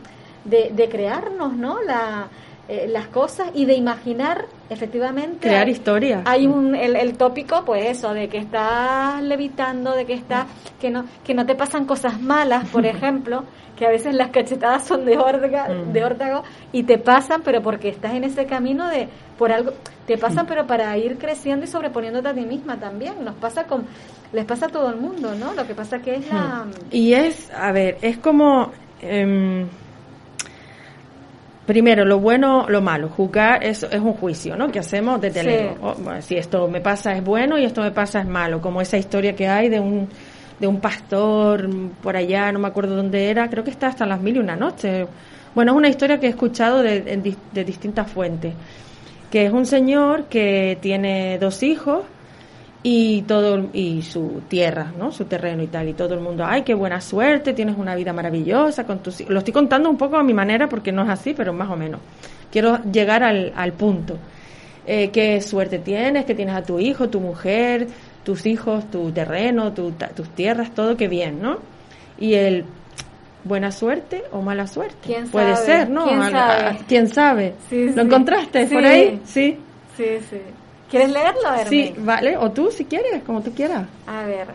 [0.45, 1.81] de, de crearnos, ¿no?
[1.81, 2.27] La,
[2.69, 7.85] eh, las cosas y de imaginar efectivamente crear historia hay un el, el, tópico pues
[7.85, 12.19] eso de que estás levitando de que estás que no que no te pasan cosas
[12.19, 13.45] malas por ejemplo
[13.77, 15.93] que a veces las cachetadas son de órdago, mm.
[15.93, 19.71] de órdago y te pasan pero porque estás en ese camino de por algo
[20.05, 23.85] te pasan pero para ir creciendo y sobreponiéndote a ti misma también nos pasa con
[24.33, 26.71] les pasa a todo el mundo no lo que pasa que es la mm.
[26.91, 29.65] y es a ver es como eh,
[31.67, 33.09] Primero, lo bueno, lo malo.
[33.09, 34.71] Juzgar es, es un juicio, ¿no?
[34.71, 38.21] Que hacemos desde el oh, si esto me pasa es bueno y esto me pasa
[38.21, 38.61] es malo.
[38.61, 40.07] Como esa historia que hay de un,
[40.61, 41.69] de un pastor
[42.01, 44.55] por allá, no me acuerdo dónde era, creo que está hasta las mil y una
[44.55, 45.09] noches.
[45.53, 47.01] Bueno, es una historia que he escuchado de,
[47.51, 48.53] de distintas fuentes.
[49.29, 52.03] Que es un señor que tiene dos hijos
[52.89, 55.11] y todo y su tierra, ¿no?
[55.11, 58.13] Su terreno y tal y todo el mundo, ay, qué buena suerte, tienes una vida
[58.13, 61.33] maravillosa con tus lo estoy contando un poco a mi manera porque no es así,
[61.33, 61.99] pero más o menos.
[62.49, 64.17] Quiero llegar al, al punto.
[64.85, 67.87] Eh, qué suerte tienes, que tienes a tu hijo, tu mujer,
[68.23, 71.57] tus hijos, tu terreno, tus tierras, todo que bien, ¿no?
[72.17, 72.63] Y el
[73.43, 74.95] buena suerte o mala suerte.
[75.03, 76.05] ¿Quién Puede ser, ¿no?
[76.05, 76.77] ¿Quién sabe?
[76.87, 77.53] ¿Quién sabe?
[77.69, 79.19] ¿Lo encontraste por ahí?
[79.25, 79.57] Sí.
[79.97, 80.39] Sí, sí.
[80.89, 81.69] ¿Quieres leerlo, Hermes?
[81.69, 82.37] Sí, vale.
[82.37, 83.87] O tú, si quieres, como tú quieras.
[84.05, 84.47] A ver.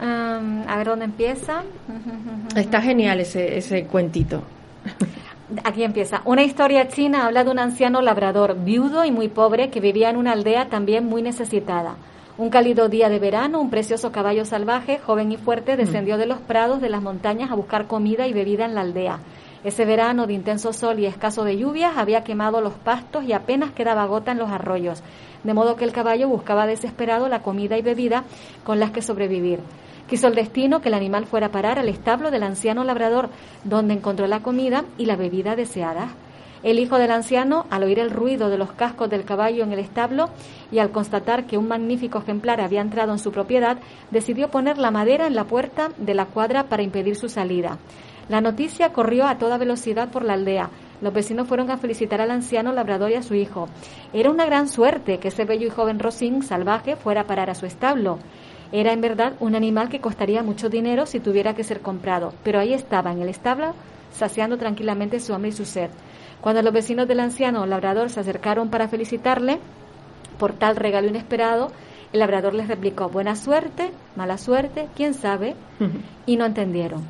[0.00, 1.62] a ver dónde empieza.
[2.56, 4.42] Está genial ese, ese cuentito.
[5.62, 6.22] Aquí empieza.
[6.24, 10.16] Una historia china habla de un anciano labrador, viudo y muy pobre, que vivía en
[10.16, 11.96] una aldea también muy necesitada.
[12.36, 16.38] Un cálido día de verano, un precioso caballo salvaje, joven y fuerte, descendió de los
[16.38, 19.20] prados de las montañas a buscar comida y bebida en la aldea.
[19.64, 23.72] Ese verano de intenso sol y escaso de lluvias había quemado los pastos y apenas
[23.72, 25.02] quedaba gota en los arroyos,
[25.42, 28.24] de modo que el caballo buscaba desesperado la comida y bebida
[28.62, 29.60] con las que sobrevivir.
[30.06, 33.30] Quiso el destino que el animal fuera a parar al establo del anciano labrador,
[33.64, 36.10] donde encontró la comida y la bebida deseadas.
[36.62, 39.78] El hijo del anciano, al oír el ruido de los cascos del caballo en el
[39.78, 40.28] establo
[40.70, 43.78] y al constatar que un magnífico ejemplar había entrado en su propiedad,
[44.10, 47.78] decidió poner la madera en la puerta de la cuadra para impedir su salida.
[48.28, 50.70] La noticia corrió a toda velocidad por la aldea.
[51.00, 53.68] Los vecinos fueron a felicitar al anciano labrador y a su hijo.
[54.12, 57.54] Era una gran suerte que ese bello y joven Rosín salvaje fuera a parar a
[57.54, 58.18] su establo.
[58.72, 62.58] Era en verdad un animal que costaría mucho dinero si tuviera que ser comprado, pero
[62.58, 63.74] ahí estaba en el establo
[64.10, 65.90] saciando tranquilamente su hambre y su sed.
[66.40, 69.58] Cuando los vecinos del anciano labrador se acercaron para felicitarle
[70.38, 71.70] por tal regalo inesperado,
[72.12, 75.54] el labrador les replicó buena suerte, mala suerte, quién sabe,
[76.26, 77.02] y no entendieron.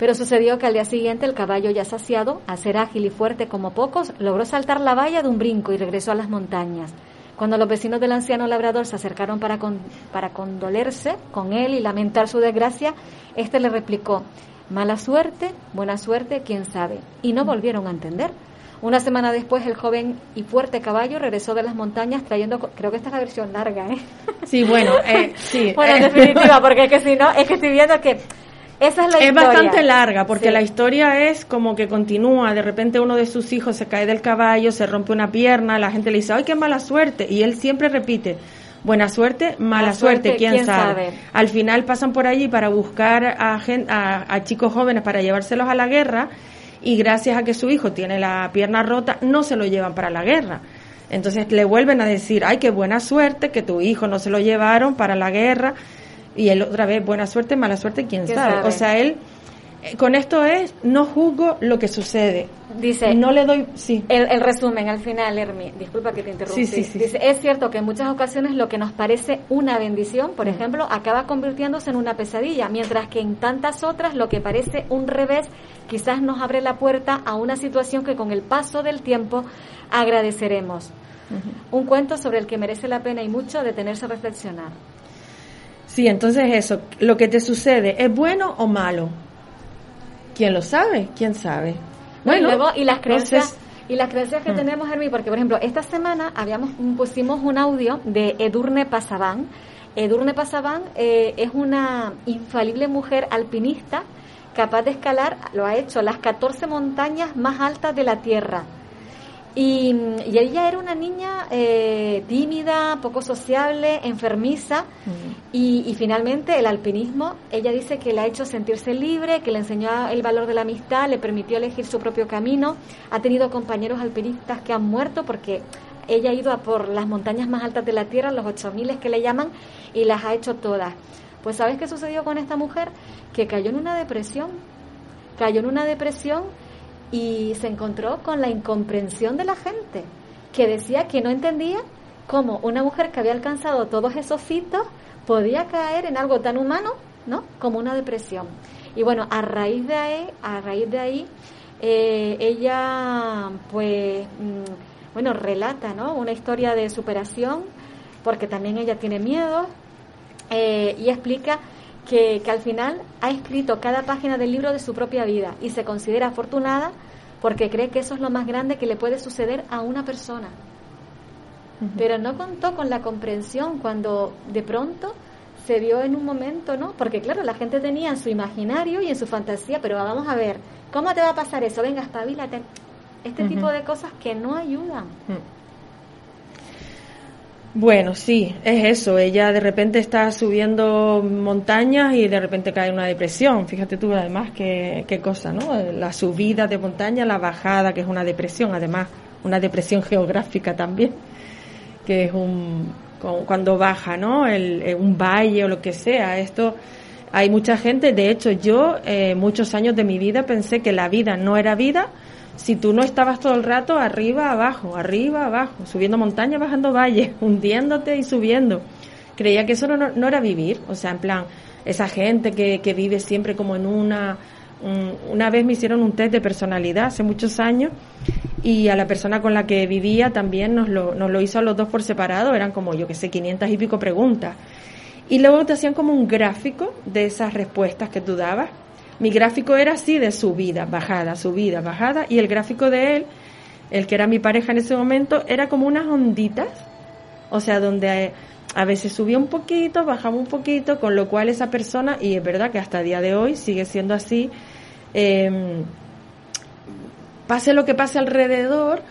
[0.00, 3.48] Pero sucedió que al día siguiente el caballo ya saciado, a ser ágil y fuerte
[3.48, 6.90] como pocos, logró saltar la valla de un brinco y regresó a las montañas.
[7.36, 9.58] Cuando los vecinos del anciano labrador se acercaron para,
[10.10, 12.94] para condolerse con él y lamentar su desgracia,
[13.36, 14.22] éste le replicó,
[14.70, 17.00] mala suerte, buena suerte, quién sabe.
[17.20, 18.30] Y no volvieron a entender.
[18.80, 22.96] Una semana después, el joven y fuerte caballo regresó de las montañas trayendo, creo que
[22.96, 23.98] esta es la versión larga, ¿eh?
[24.44, 25.74] Sí, bueno, eh, sí.
[25.76, 28.18] bueno, en definitiva, porque es que si no, es que estoy viendo que
[28.80, 32.54] esa es la es bastante larga porque la historia es como que continúa.
[32.54, 35.90] De repente uno de sus hijos se cae del caballo, se rompe una pierna, la
[35.90, 37.26] gente le dice, ¡ay, qué mala suerte!
[37.28, 38.38] Y él siempre repite,
[38.82, 41.10] buena suerte, mala suerte, ¿quién, sabe?
[41.34, 43.60] Al final pasan por allí para buscar a,
[44.28, 46.30] a, chicos jóvenes para llevárselos a la guerra
[46.82, 50.08] y gracias a que su hijo tiene la pierna rota, no se lo llevan para
[50.08, 50.62] la guerra.
[51.10, 54.38] Entonces le vuelven a decir, ay, qué buena suerte que tu hijo no se lo
[54.38, 55.74] llevaron para la guerra
[56.36, 58.66] y él otra vez, buena suerte, mala suerte, quién sabe?
[58.66, 59.16] O sea, él
[59.82, 62.48] eh, con esto es no juzgo lo que sucede.
[62.78, 64.04] Dice, no le doy, sí.
[64.08, 66.66] El, resumen al final, Hermi, disculpa que te interrumpí.
[66.66, 70.32] Sí, sí, Dice, es cierto que en muchas ocasiones lo que nos parece una bendición,
[70.36, 74.84] por ejemplo, acaba convirtiéndose en una pesadilla, mientras que en tantas otras lo que parece
[74.90, 75.48] un revés
[75.88, 79.44] quizás nos abre la puerta a una situación que con el paso del tiempo
[79.90, 80.90] agradeceremos.
[81.70, 84.72] Un cuento sobre el que merece la pena y mucho detenerse a reflexionar.
[85.92, 89.08] Sí, entonces eso, lo que te sucede, ¿es bueno o malo?
[90.36, 91.08] ¿Quién lo sabe?
[91.16, 91.74] ¿Quién sabe?
[92.24, 93.58] Bueno, y, luego, y las creencias...
[93.88, 94.56] y las creencias que mm.
[94.56, 99.48] tenemos, Hermi, porque por ejemplo, esta semana habíamos pusimos un audio de Edurne Pasaban.
[99.96, 104.04] Edurne Pasaban eh, es una infalible mujer alpinista
[104.54, 108.62] capaz de escalar, lo ha hecho, las 14 montañas más altas de la Tierra.
[109.54, 109.90] Y,
[110.26, 114.84] ella era una niña eh, tímida, poco sociable, enfermiza
[115.52, 120.08] y, finalmente el alpinismo, ella dice que le ha hecho sentirse libre, que le enseñó
[120.08, 122.76] el valor de la amistad, le permitió elegir su propio camino,
[123.10, 125.62] ha tenido compañeros alpinistas que han muerto porque
[126.06, 129.08] ella ha ido a por las montañas más altas de la Tierra, los 8000 que
[129.08, 129.50] le llaman,
[129.94, 130.94] y las ha hecho todas.
[131.42, 132.90] Pues ¿sabes qué sucedió con esta mujer?
[133.32, 134.50] Que cayó en una depresión,
[135.38, 136.44] cayó en una depresión
[137.12, 140.04] y se encontró con la incomprensión de la gente,
[140.52, 141.78] que decía que no entendía
[142.26, 144.86] cómo una mujer que había alcanzado todos esos hitos
[145.26, 146.92] podía caer en algo tan humano,
[147.26, 147.44] ¿no?
[147.58, 148.46] Como una depresión.
[148.96, 151.26] Y bueno, a raíz de ahí, a raíz de ahí,
[151.80, 156.14] eh, ella, pues, mm, bueno, relata, ¿no?
[156.14, 157.64] Una historia de superación,
[158.22, 159.66] porque también ella tiene miedo,
[160.50, 161.58] eh, y explica
[162.10, 165.84] que, al final ha escrito cada página del libro de su propia vida y se
[165.84, 166.90] considera afortunada
[167.40, 170.48] porque cree que eso es lo más grande que le puede suceder a una persona.
[171.96, 175.14] Pero no contó con la comprensión cuando de pronto
[175.66, 176.92] se vio en un momento, ¿no?
[176.92, 180.34] Porque claro, la gente tenía en su imaginario y en su fantasía, pero vamos a
[180.34, 180.58] ver,
[180.92, 181.80] ¿cómo te va a pasar eso?
[181.80, 182.60] Venga, espabilate.
[183.24, 185.04] Este tipo de cosas que no ayudan.
[187.72, 189.16] Bueno, sí, es eso.
[189.16, 193.68] Ella de repente está subiendo montañas y de repente cae en una depresión.
[193.68, 195.80] Fíjate tú, además, qué, qué cosa, ¿no?
[195.92, 199.06] La subida de montaña, la bajada, que es una depresión, además,
[199.44, 201.12] una depresión geográfica también,
[202.04, 202.92] que es un.
[203.46, 204.48] cuando baja, ¿no?
[204.48, 206.38] El, un valle o lo que sea.
[206.40, 206.74] Esto.
[207.32, 211.08] Hay mucha gente, de hecho, yo, eh, muchos años de mi vida pensé que la
[211.08, 212.08] vida no era vida
[212.62, 217.30] si tú no estabas todo el rato arriba, abajo, arriba, abajo, subiendo montaña, bajando valles,
[217.40, 218.82] hundiéndote y subiendo.
[219.34, 221.44] Creía que eso no, no, era vivir, o sea, en plan,
[221.86, 224.36] esa gente que, que vive siempre como en una...
[225.30, 227.92] una vez me hicieron un test de personalidad hace muchos años
[228.62, 231.62] y a la persona con la que vivía también nos lo, nos lo hizo a
[231.62, 234.54] los dos por separado, eran como yo que sé, 500 y pico preguntas.
[235.30, 238.68] Y luego te hacían como un gráfico de esas respuestas que tú dabas
[239.20, 243.26] mi gráfico era así de subida, bajada, subida, bajada, y el gráfico de él,
[243.90, 246.68] el que era mi pareja en ese momento, era como unas onditas,
[247.50, 248.32] o sea, donde
[248.74, 252.42] a veces subía un poquito, bajaba un poquito, con lo cual esa persona, y es
[252.42, 254.50] verdad que hasta el día de hoy sigue siendo así,
[255.12, 255.84] em,
[257.46, 259.02] pase lo que pase alrededor,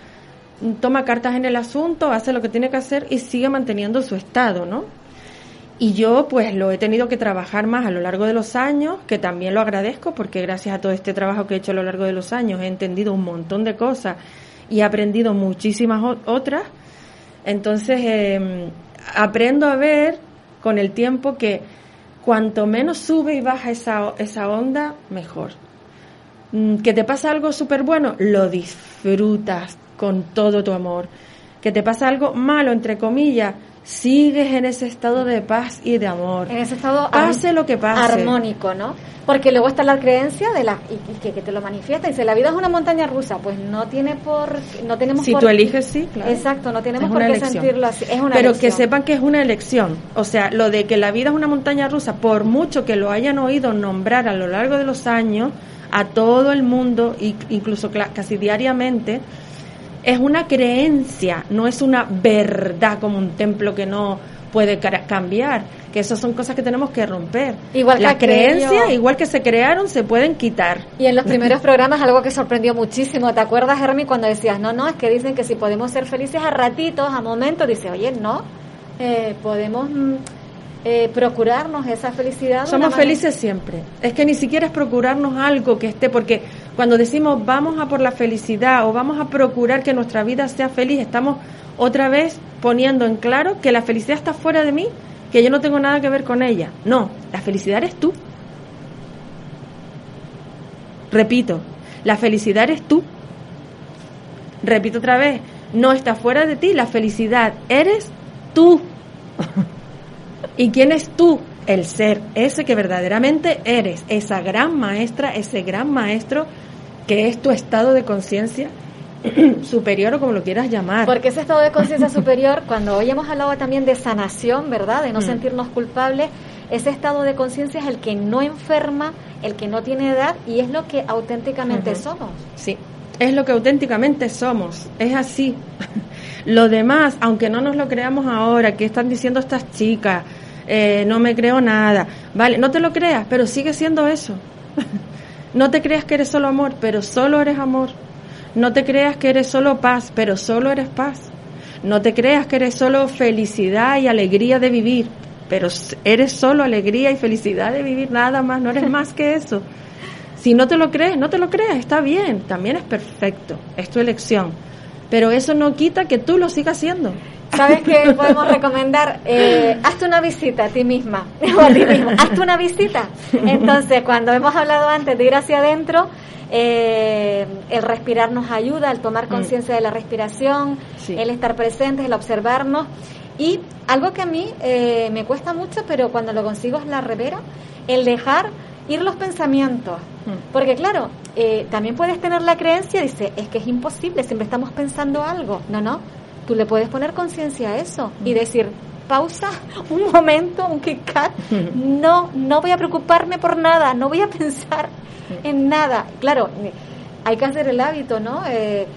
[0.82, 4.16] toma cartas en el asunto, hace lo que tiene que hacer y sigue manteniendo su
[4.16, 4.86] estado, ¿no?
[5.82, 8.98] Y yo pues lo he tenido que trabajar más a lo largo de los años,
[9.08, 11.84] que también lo agradezco porque gracias a todo este trabajo que he hecho a lo
[11.84, 14.18] largo de los años he entendido un montón de cosas
[14.70, 16.64] y he aprendido muchísimas otras.
[17.46, 18.70] Entonces em,
[19.16, 20.18] aprendo a ver
[20.62, 21.62] con el tiempo que
[22.26, 25.52] cuanto menos sube y baja esa, esa onda, mejor.
[26.52, 31.08] Mm, que te pasa algo súper bueno, lo disfrutas con todo tu amor.
[31.62, 36.08] Que te pasa algo malo, entre comillas, sigues en ese estado de paz y de
[36.08, 36.50] amor.
[36.50, 38.14] En ese estado pase lo que pase.
[38.14, 38.96] armónico, ¿no?
[39.26, 42.08] Porque luego está la creencia de la y, que, te lo manifiesta.
[42.08, 43.38] Dice, la vida es una montaña rusa.
[43.38, 44.58] Pues no tiene por
[44.88, 46.32] no tenemos Si tú eliges sí, claro.
[46.32, 48.06] Exacto, no tenemos por qué sentirlo así.
[48.10, 49.98] Es una Pero que sepan que es una elección.
[50.16, 53.12] O sea, lo de que la vida es una montaña rusa, por mucho que lo
[53.12, 55.52] hayan oído nombrar a lo largo de los años
[55.92, 57.16] a todo el mundo
[57.50, 59.22] incluso casi diariamente,
[60.04, 64.20] es una creencia, no es una verdad como un templo que no
[64.52, 67.56] puede cambiar, que esas son cosas que tenemos que romper.
[67.74, 70.80] Igual Las creencias, igual que se crearon, se pueden quitar.
[70.97, 74.74] Y en los primeros programas algo que sorprendió muchísimo, ¿te acuerdas, Hermi, cuando decías, no,
[74.74, 78.12] no, es que dicen que si podemos ser felices a ratitos, a momentos, dice, oye,
[78.12, 78.43] no,
[79.00, 79.89] eh, podemos...
[79.89, 80.16] Mm,
[80.86, 82.66] eh, procurarnos esa felicidad.
[82.66, 83.84] Somos felices siempre.
[84.02, 86.42] Es que ni siquiera es procurarnos algo que esté, porque
[86.78, 90.70] cuando decimos vamos a por la felicidad o vamos a procurar que nuestra vida sea
[90.70, 91.38] feliz, estamos
[91.78, 94.88] otra vez poniendo en claro que la felicidad está fuera de mí,
[95.34, 96.70] que yo no tengo nada que ver con ella.
[96.86, 98.14] No, la felicidad eres tú.
[101.12, 101.60] Repito,
[102.06, 103.04] la felicidad eres tú.
[104.64, 105.42] Repito otra vez,
[105.74, 108.10] no está fuera de ti, la felicidad eres
[108.54, 108.80] tú.
[110.58, 111.40] ¿Y quién es tú?
[111.68, 116.48] El ser, ese que verdaderamente eres, esa gran maestra, ese gran maestro
[117.06, 118.70] que es tu estado de conciencia
[119.64, 121.06] superior o como lo quieras llamar.
[121.06, 125.04] Porque ese estado de conciencia superior, cuando hoy hemos hablado también de sanación, ¿verdad?
[125.04, 125.24] De no mm.
[125.24, 126.30] sentirnos culpables,
[126.72, 130.60] ese estado de conciencia es el que no enferma, el que no tiene edad y
[130.60, 132.30] es lo que auténticamente somos.
[132.56, 132.78] Sí,
[133.20, 135.55] es lo que auténticamente somos, es así.
[136.45, 140.24] lo demás, aunque no nos lo creamos ahora, que están diciendo estas chicas,
[140.67, 144.36] eh, no me creo nada, vale, no te lo creas, pero sigue siendo eso.
[145.53, 147.89] no te creas que eres solo amor, pero solo eres amor.
[148.55, 151.30] No te creas que eres solo paz, pero solo eres paz.
[151.84, 155.07] No te creas que eres solo felicidad y alegría de vivir,
[155.49, 155.67] pero
[156.03, 159.61] eres solo alegría y felicidad de vivir, nada más, no eres más que eso.
[160.40, 163.90] Si no te lo crees, no te lo creas, está bien, también es perfecto, es
[163.90, 164.54] tu elección.
[165.10, 167.14] Pero eso no quita que tú lo sigas haciendo.
[167.56, 169.20] ¿Sabes qué podemos recomendar?
[169.26, 171.26] Eh, hazte una visita a ti misma,
[171.58, 172.12] o a ti mismo.
[172.12, 173.10] Hazte una visita.
[173.34, 176.10] Entonces, cuando hemos hablado antes de ir hacia adentro,
[176.52, 179.30] eh, el respirar nos ayuda, el tomar mm.
[179.30, 180.78] conciencia de la respiración,
[181.10, 182.88] el estar presentes, el observarnos.
[183.38, 187.02] Y algo que a mí eh, me cuesta mucho, pero cuando lo consigo es la
[187.02, 187.40] revera,
[187.88, 188.52] el dejar
[188.90, 189.98] ir los pensamientos.
[190.52, 194.72] Porque claro, eh, también puedes tener la creencia, dice, es que es imposible, siempre estamos
[194.72, 195.62] pensando algo.
[195.70, 196.00] No, no,
[196.48, 198.70] tú le puedes poner conciencia a eso y decir,
[199.08, 199.50] pausa,
[199.90, 201.00] un momento, un kick
[201.76, 204.90] no, no voy a preocuparme por nada, no voy a pensar
[205.44, 206.06] en nada.
[206.20, 206.50] Claro,
[207.24, 208.44] hay que hacer el hábito, ¿no?
[208.48, 208.88] Eh,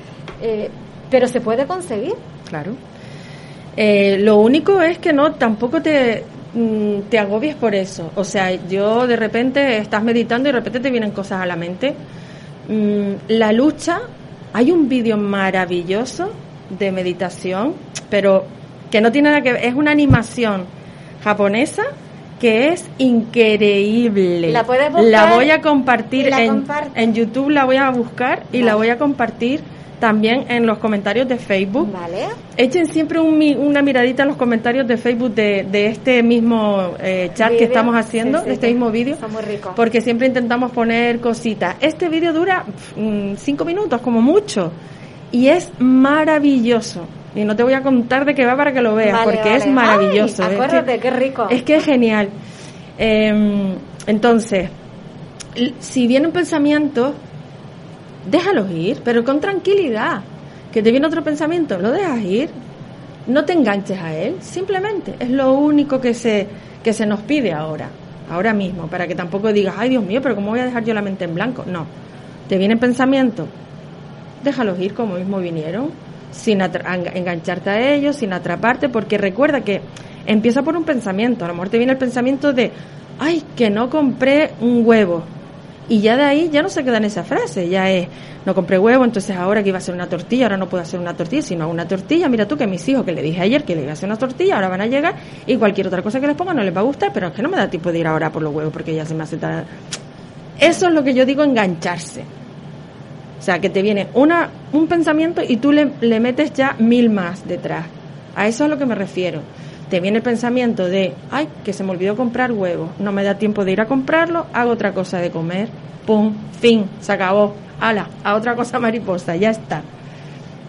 [0.40, 0.70] eh,
[1.10, 2.14] pero se puede conseguir.
[2.48, 2.72] Claro.
[3.76, 6.24] lo único es que no, tampoco te,
[6.54, 8.10] Mm, te agobies por eso.
[8.14, 11.56] O sea, yo de repente estás meditando y de repente te vienen cosas a la
[11.56, 11.94] mente.
[12.68, 14.00] Mm, la lucha,
[14.52, 16.30] hay un vídeo maravilloso
[16.78, 17.74] de meditación,
[18.10, 18.44] pero
[18.90, 20.66] que no tiene nada que ver, es una animación
[21.24, 21.84] japonesa
[22.38, 24.50] que es increíble.
[24.50, 28.74] La puedes La voy a compartir en, en, YouTube, la voy a buscar y la
[28.74, 29.60] voy a compartir
[30.02, 31.92] también en los comentarios de Facebook.
[31.92, 32.26] Vale.
[32.56, 37.62] Echen siempre una miradita en los comentarios de Facebook de, este mismo eh, chat que
[37.62, 39.16] estamos haciendo, de este mismo vídeo.
[39.76, 41.76] Porque siempre intentamos poner cositas.
[41.80, 42.64] Este vídeo dura
[43.36, 44.72] cinco minutos, como mucho.
[45.30, 47.06] Y es maravilloso.
[47.36, 49.68] Y no te voy a contar de qué va para que lo veas, porque es
[49.68, 50.42] maravilloso.
[50.42, 51.46] acuérdate, qué rico.
[51.48, 52.28] Es que es genial.
[52.98, 53.76] Em,
[54.08, 54.68] entonces,
[55.78, 57.14] si viene un pensamiento
[58.30, 60.22] déjalos ir, pero con tranquilidad.
[60.72, 62.50] Que te viene otro pensamiento, lo dejas ir.
[63.26, 65.14] No te enganches a él, simplemente.
[65.18, 66.46] Es lo único que se,
[66.82, 67.88] que se nos pide ahora,
[68.30, 70.94] ahora mismo, para que tampoco digas, ay Dios mío, pero ¿cómo voy a dejar yo
[70.94, 71.64] la mente en blanco?
[71.66, 71.86] No.
[72.48, 73.46] Te viene pensamiento,
[74.42, 75.90] déjalos ir como mismo vinieron,
[76.32, 79.80] sin engancharte a ellos, sin atraparte, porque recuerda que
[80.26, 81.44] empieza por un pensamiento.
[81.44, 82.72] A lo mejor te viene el pensamiento de,
[83.18, 85.22] ay, que no compré un huevo
[85.88, 88.06] y ya de ahí ya no se queda en esa frase, ya es,
[88.46, 91.00] no compré huevo, entonces ahora que iba a hacer una tortilla, ahora no puedo hacer
[91.00, 92.28] una tortilla, sino una tortilla.
[92.28, 94.18] Mira tú que mis hijos, que le dije ayer que le iba a hacer una
[94.18, 95.16] tortilla, ahora van a llegar
[95.46, 97.42] y cualquier otra cosa que les ponga no les va a gustar, pero es que
[97.42, 99.36] no me da tiempo de ir ahora por los huevos porque ya se me hace
[99.36, 99.64] tal...
[100.58, 102.22] Eso es lo que yo digo engancharse.
[103.38, 107.10] O sea, que te viene una, un pensamiento y tú le, le metes ya mil
[107.10, 107.86] más detrás.
[108.36, 109.42] A eso es lo que me refiero
[109.92, 113.36] te viene el pensamiento de, ay, que se me olvidó comprar huevos, no me da
[113.36, 115.68] tiempo de ir a comprarlo, hago otra cosa de comer,
[116.06, 119.82] pum, fin, se acabó, ala, a otra cosa mariposa, ya está.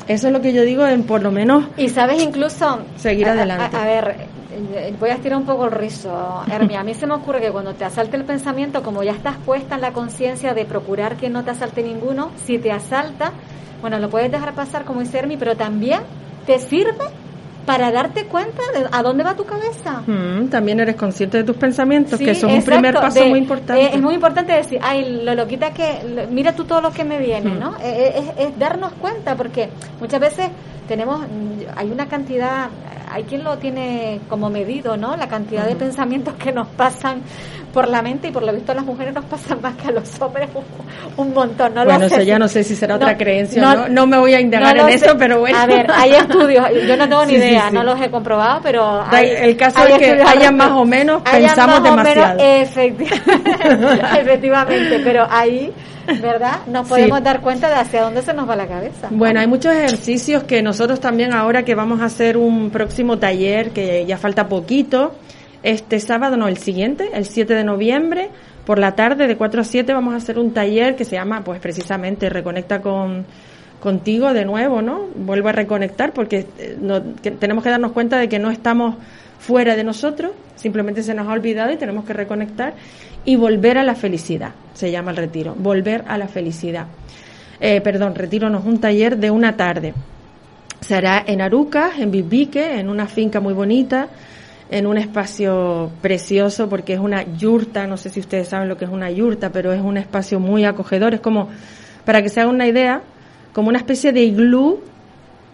[0.10, 1.64] Eso es lo que yo digo en por lo menos...
[1.78, 2.80] Y sabes incluso...
[2.98, 3.78] Seguir adelante.
[3.78, 6.82] A, ver, eh, voy a estirar un poco el rizo, Hermia.
[6.82, 9.76] A mí se me ocurre que cuando te asalte el pensamiento, como ya estás puesta
[9.76, 13.32] en la conciencia de procurar que no te asalte ninguno, si te asalta,
[13.80, 16.02] bueno, lo puedes dejar pasar como dice Hermi, pero también
[16.46, 17.23] te sirve
[17.66, 20.02] para darte cuenta de a dónde va tu cabeza.
[20.06, 23.84] Mm, también eres consciente de tus pensamientos, que son un primer paso muy importante.
[23.84, 27.20] Eh, es muy importante decir, ay, lo loquita que, mira tú todo lo que me
[27.20, 27.60] viene, mm.
[27.60, 27.76] ¿no?
[27.78, 30.50] Eh, eh, es, darnos cuenta, porque muchas veces
[30.88, 31.26] tenemos,
[31.76, 32.70] hay una cantidad,
[33.10, 35.16] hay quien lo tiene como medido, ¿no?
[35.16, 37.22] La cantidad de pensamientos que nos pasan
[37.74, 39.92] por la mente y por lo visto a las mujeres nos pasan más que a
[39.92, 40.48] los hombres
[41.18, 41.74] un, montón.
[41.74, 44.40] No bueno, eso ya no sé si será otra creencia, no, no, me voy a
[44.40, 45.58] indagar en eso, pero bueno.
[45.58, 49.04] A ver, hay estudios, yo no tengo ni idea, no los he comprobado, pero...
[49.10, 52.40] Hay, el caso es que haya más o menos, pensamos demasiado.
[54.20, 55.74] efectivamente, pero ahí...
[56.22, 56.58] ¿verdad?
[56.68, 59.08] Nos podemos dar cuenta de hacia dónde se nos va la cabeza.
[59.10, 63.72] Bueno, hay muchos ejercicios que nosotros también ahora que vamos a hacer un próximo taller,
[63.72, 65.14] que ya falta poquito,
[65.64, 68.30] este sábado, no, el siguiente, el 7 de noviembre,
[68.66, 71.44] por la tarde de 4 a 7 vamos a hacer un taller que se llama,
[71.44, 73.26] pues precisamente, Reconecta con
[73.84, 75.08] contigo de nuevo, ¿no?
[75.14, 78.96] Vuelvo a reconectar porque eh, no, tenemos que darnos cuenta de que no estamos
[79.40, 82.76] fuera de nosotros, simplemente se nos ha olvidado y tenemos que reconectar
[83.26, 86.88] y volver a la felicidad, se llama el retiro, volver a la felicidad.
[87.60, 89.94] eh, perdón, retiro no, un taller de una tarde.
[90.80, 94.08] Se hará en Arucas, en Bibique, en una finca muy bonita,
[94.74, 98.86] en un espacio precioso porque es una yurta, no sé si ustedes saben lo que
[98.86, 101.50] es una yurta, pero es un espacio muy acogedor, es como,
[102.06, 103.04] para que se hagan una idea,
[103.54, 104.80] como una especie de iglú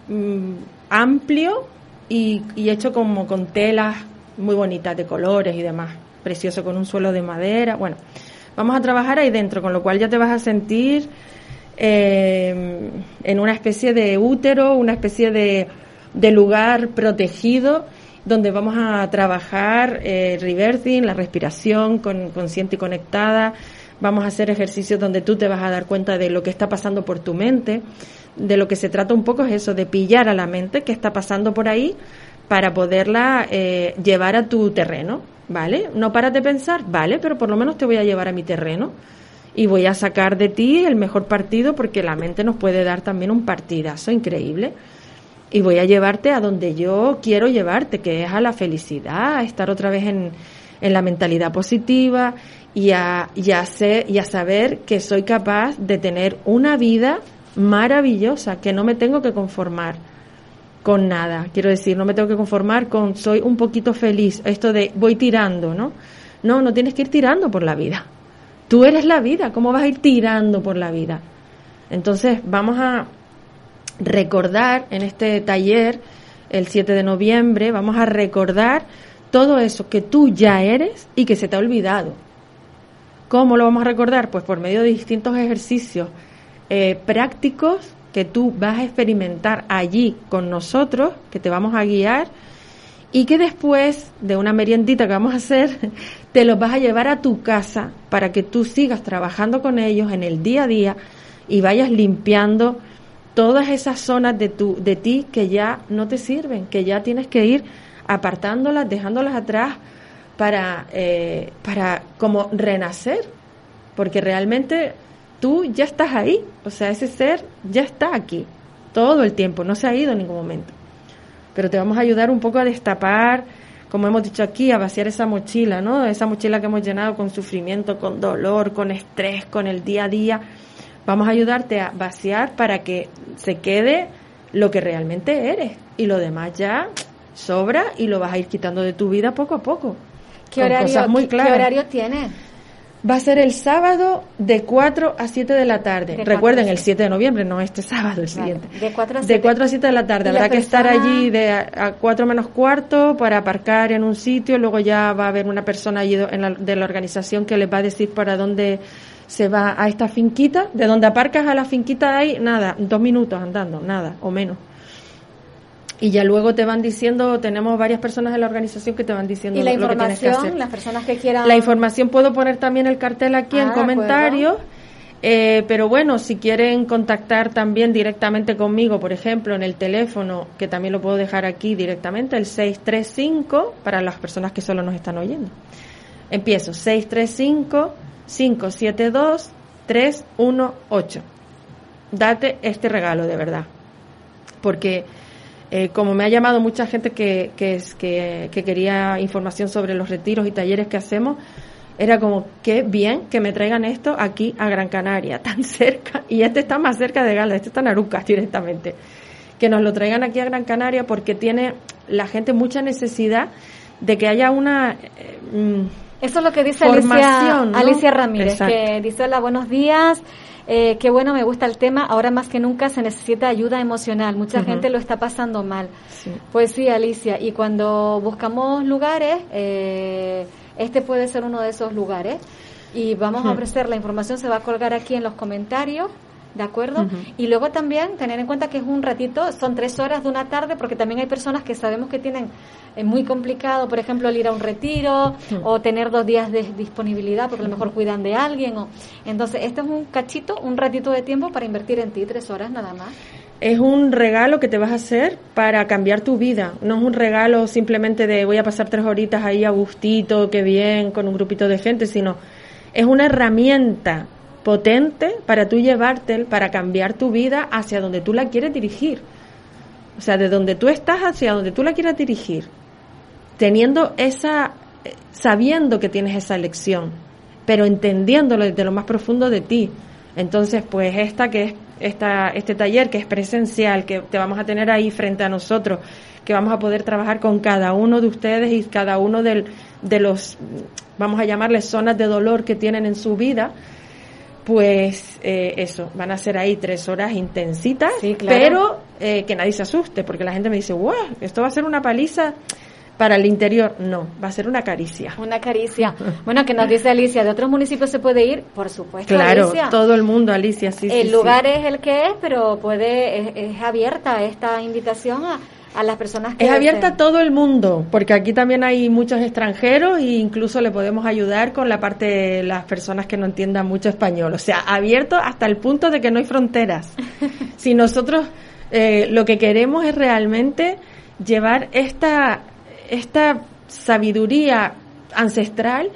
[0.08, 0.52] mm,
[0.88, 1.66] amplio
[2.08, 3.96] y, y hecho como con telas
[4.38, 5.90] muy bonitas de colores y demás,
[6.22, 7.96] precioso con un suelo de madera, bueno,
[8.56, 11.10] vamos a trabajar ahí dentro, con lo cual ya te vas a sentir
[11.76, 12.90] eh,
[13.22, 15.68] en una especie de útero, una especie de,
[16.14, 17.84] de lugar protegido
[18.30, 23.52] donde vamos a trabajar eh, reversing, la respiración con, consciente y conectada.
[24.00, 26.68] Vamos a hacer ejercicios donde tú te vas a dar cuenta de lo que está
[26.68, 27.82] pasando por tu mente.
[28.36, 30.92] De lo que se trata un poco es eso, de pillar a la mente que
[30.92, 31.96] está pasando por ahí
[32.48, 35.90] para poderla eh, llevar a tu terreno, ¿vale?
[35.94, 38.44] No paras de pensar, vale, pero por lo menos te voy a llevar a mi
[38.44, 38.92] terreno
[39.54, 43.02] y voy a sacar de ti el mejor partido porque la mente nos puede dar
[43.02, 44.72] también un partidazo increíble
[45.50, 49.42] y voy a llevarte a donde yo quiero llevarte, que es a la felicidad, a
[49.42, 50.30] estar otra vez en,
[50.80, 52.34] en la mentalidad positiva
[52.74, 53.64] y a, y, a
[54.06, 57.18] y a saber que soy capaz de tener una vida
[57.56, 59.96] maravillosa, que no me tengo que conformar
[60.82, 61.48] con nada.
[61.52, 65.16] Quiero decir, no me tengo que conformar con soy un poquito feliz, esto de voy
[65.16, 65.92] tirando, ¿no?
[66.42, 68.06] No, no tienes que ir tirando por la vida.
[68.68, 71.20] Tú eres la vida, ¿cómo vas a ir tirando por la vida?
[71.90, 73.06] Entonces, vamos a
[74.00, 76.00] recordar en este taller,
[76.48, 78.82] el 7 de noviembre, vamos a recordar
[79.30, 82.14] todo eso que tú ya eres y que se te ha olvidado.
[83.28, 84.30] ¿Cómo lo vamos a recordar?
[84.30, 86.08] Pues por medio de distintos ejercicios
[86.68, 92.26] eh, prácticos que tú vas a experimentar allí con nosotros, que te vamos a guiar
[93.12, 95.90] y que después de una meriendita que vamos a hacer,
[96.32, 100.10] te los vas a llevar a tu casa para que tú sigas trabajando con ellos
[100.10, 100.96] en el día a día
[101.48, 102.78] y vayas limpiando
[103.34, 107.26] todas esas zonas de tu de ti que ya no te sirven, que ya tienes
[107.26, 107.64] que ir
[108.06, 109.76] apartándolas, dejándolas atrás
[110.36, 113.20] para eh, para como renacer,
[113.96, 114.92] porque realmente
[115.40, 118.46] tú ya estás ahí, o sea, ese ser ya está aquí
[118.92, 120.80] todo el tiempo, no se ha ido en ningún momento
[121.54, 123.44] pero te vamos a ayudar un poco a destapar,
[123.90, 126.04] como hemos dicho aquí, a vaciar esa mochila, ¿no?
[126.04, 130.08] Esa mochila que hemos llenado con sufrimiento, con dolor, con estrés, con el día a
[130.08, 130.40] día.
[131.10, 134.06] Vamos a ayudarte a vaciar para que se quede
[134.52, 136.86] lo que realmente eres y lo demás ya
[137.34, 139.96] sobra y lo vas a ir quitando de tu vida poco a poco.
[140.52, 142.30] ¿Qué horario, muy ¿qué horario tiene?
[143.10, 146.22] Va a ser el sábado de 4 a 7 de la tarde.
[146.24, 148.68] Recuerden, el 7 de noviembre, no este sábado, el siguiente.
[148.78, 149.34] De 4 a 7.
[149.34, 150.28] De 4 a 7 de la tarde.
[150.28, 154.58] Habrá que estar allí de a 4 menos cuarto para aparcar en un sitio.
[154.58, 157.82] Luego ya va a haber una persona allí de la organización que les va a
[157.82, 158.78] decir para dónde
[159.30, 160.66] se va a esta finquita.
[160.74, 164.56] De donde aparcas a la finquita ahí, nada, dos minutos andando, nada, o menos
[166.00, 169.28] y ya luego te van diciendo, tenemos varias personas de la organización que te van
[169.28, 170.54] diciendo ¿Y la lo que tienes que hacer.
[170.54, 171.46] las personas que quieran...
[171.46, 174.56] La información puedo poner también el cartel aquí en ah, comentarios,
[175.22, 180.68] eh, pero bueno, si quieren contactar también directamente conmigo, por ejemplo, en el teléfono, que
[180.68, 185.18] también lo puedo dejar aquí directamente, el 635, para las personas que solo nos están
[185.18, 185.50] oyendo.
[186.30, 186.72] Empiezo,
[188.30, 191.22] 635-572-318.
[192.12, 193.66] Date este regalo de verdad,
[194.60, 195.04] porque
[195.70, 200.08] eh, como me ha llamado mucha gente que, que, que, que, quería información sobre los
[200.08, 201.36] retiros y talleres que hacemos,
[201.96, 206.42] era como, qué bien que me traigan esto aquí a Gran Canaria, tan cerca, y
[206.42, 208.94] este está más cerca de Gala, este está en Arucas directamente,
[209.58, 211.74] que nos lo traigan aquí a Gran Canaria porque tiene
[212.08, 213.48] la gente mucha necesidad
[214.00, 214.92] de que haya una...
[214.92, 220.22] Eh, mm, Eso es lo que dice Alicia, Alicia Ramírez, que dice, hola, buenos días.
[220.66, 222.04] Eh, qué bueno, me gusta el tema.
[222.04, 224.36] Ahora más que nunca se necesita ayuda emocional.
[224.36, 225.88] Mucha gente lo está pasando mal.
[226.52, 227.40] Pues sí, Alicia.
[227.40, 230.46] Y cuando buscamos lugares, eh,
[230.76, 232.36] este puede ser uno de esos lugares.
[232.94, 236.10] Y vamos a ofrecer la información, se va a colgar aquí en los comentarios.
[236.54, 237.06] ¿De acuerdo?
[237.36, 240.48] Y luego también tener en cuenta que es un ratito, son tres horas de una
[240.48, 242.50] tarde, porque también hay personas que sabemos que tienen
[242.96, 246.64] es muy complicado, por ejemplo, el ir a un retiro o tener dos días de
[246.76, 248.76] disponibilidad porque a lo mejor cuidan de alguien.
[248.76, 248.88] O,
[249.24, 252.70] entonces, este es un cachito, un ratito de tiempo para invertir en ti, tres horas
[252.70, 253.08] nada más.
[253.60, 256.72] Es un regalo que te vas a hacer para cambiar tu vida.
[256.80, 260.62] No es un regalo simplemente de voy a pasar tres horitas ahí a gustito, qué
[260.62, 262.36] bien, con un grupito de gente, sino
[262.94, 264.26] es una herramienta
[264.62, 269.20] potente para tú llevarte, para cambiar tu vida hacia donde tú la quieres dirigir.
[270.18, 272.68] O sea, de donde tú estás hacia donde tú la quieras dirigir
[273.60, 274.72] teniendo esa,
[275.32, 277.10] sabiendo que tienes esa elección,
[277.66, 279.90] pero entendiéndolo desde lo más profundo de ti,
[280.34, 284.64] Entonces, pues esta que es esta, este taller que es presencial, que te vamos a
[284.64, 285.98] tener ahí frente a nosotros,
[286.42, 289.66] que vamos a poder trabajar con cada uno de ustedes y cada uno del,
[290.00, 290.56] de los,
[291.18, 293.72] vamos a llamarles zonas de dolor que tienen en su vida,
[294.64, 298.12] pues eh, eso, van a ser ahí tres horas intensitas,
[298.46, 301.70] pero eh, que nadie se asuste, porque la gente me dice, wow, esto va a
[301.70, 302.54] ser una paliza
[303.20, 303.96] para el interior.
[303.98, 305.34] No, va a ser una caricia.
[305.36, 306.14] Una caricia.
[306.46, 308.62] Bueno, que nos dice Alicia, ¿de otros municipios se puede ir?
[308.62, 311.06] Por supuesto, Claro, todo el mundo, Alicia, sí.
[311.10, 315.60] El lugar es el que es, pero puede, es, abierta esta invitación a,
[315.94, 319.40] a las personas que es abierta a todo el mundo porque aquí también hay muchos
[319.40, 323.86] extranjeros e incluso le podemos ayudar con la parte de las personas que no entiendan
[323.86, 324.54] mucho español.
[324.54, 327.12] O sea abierto hasta el punto de que no hay fronteras.
[327.76, 328.46] Si nosotros
[328.90, 330.98] eh, lo que queremos es realmente
[331.42, 332.60] llevar esta
[333.08, 334.92] esta sabiduría
[335.34, 336.10] ancestral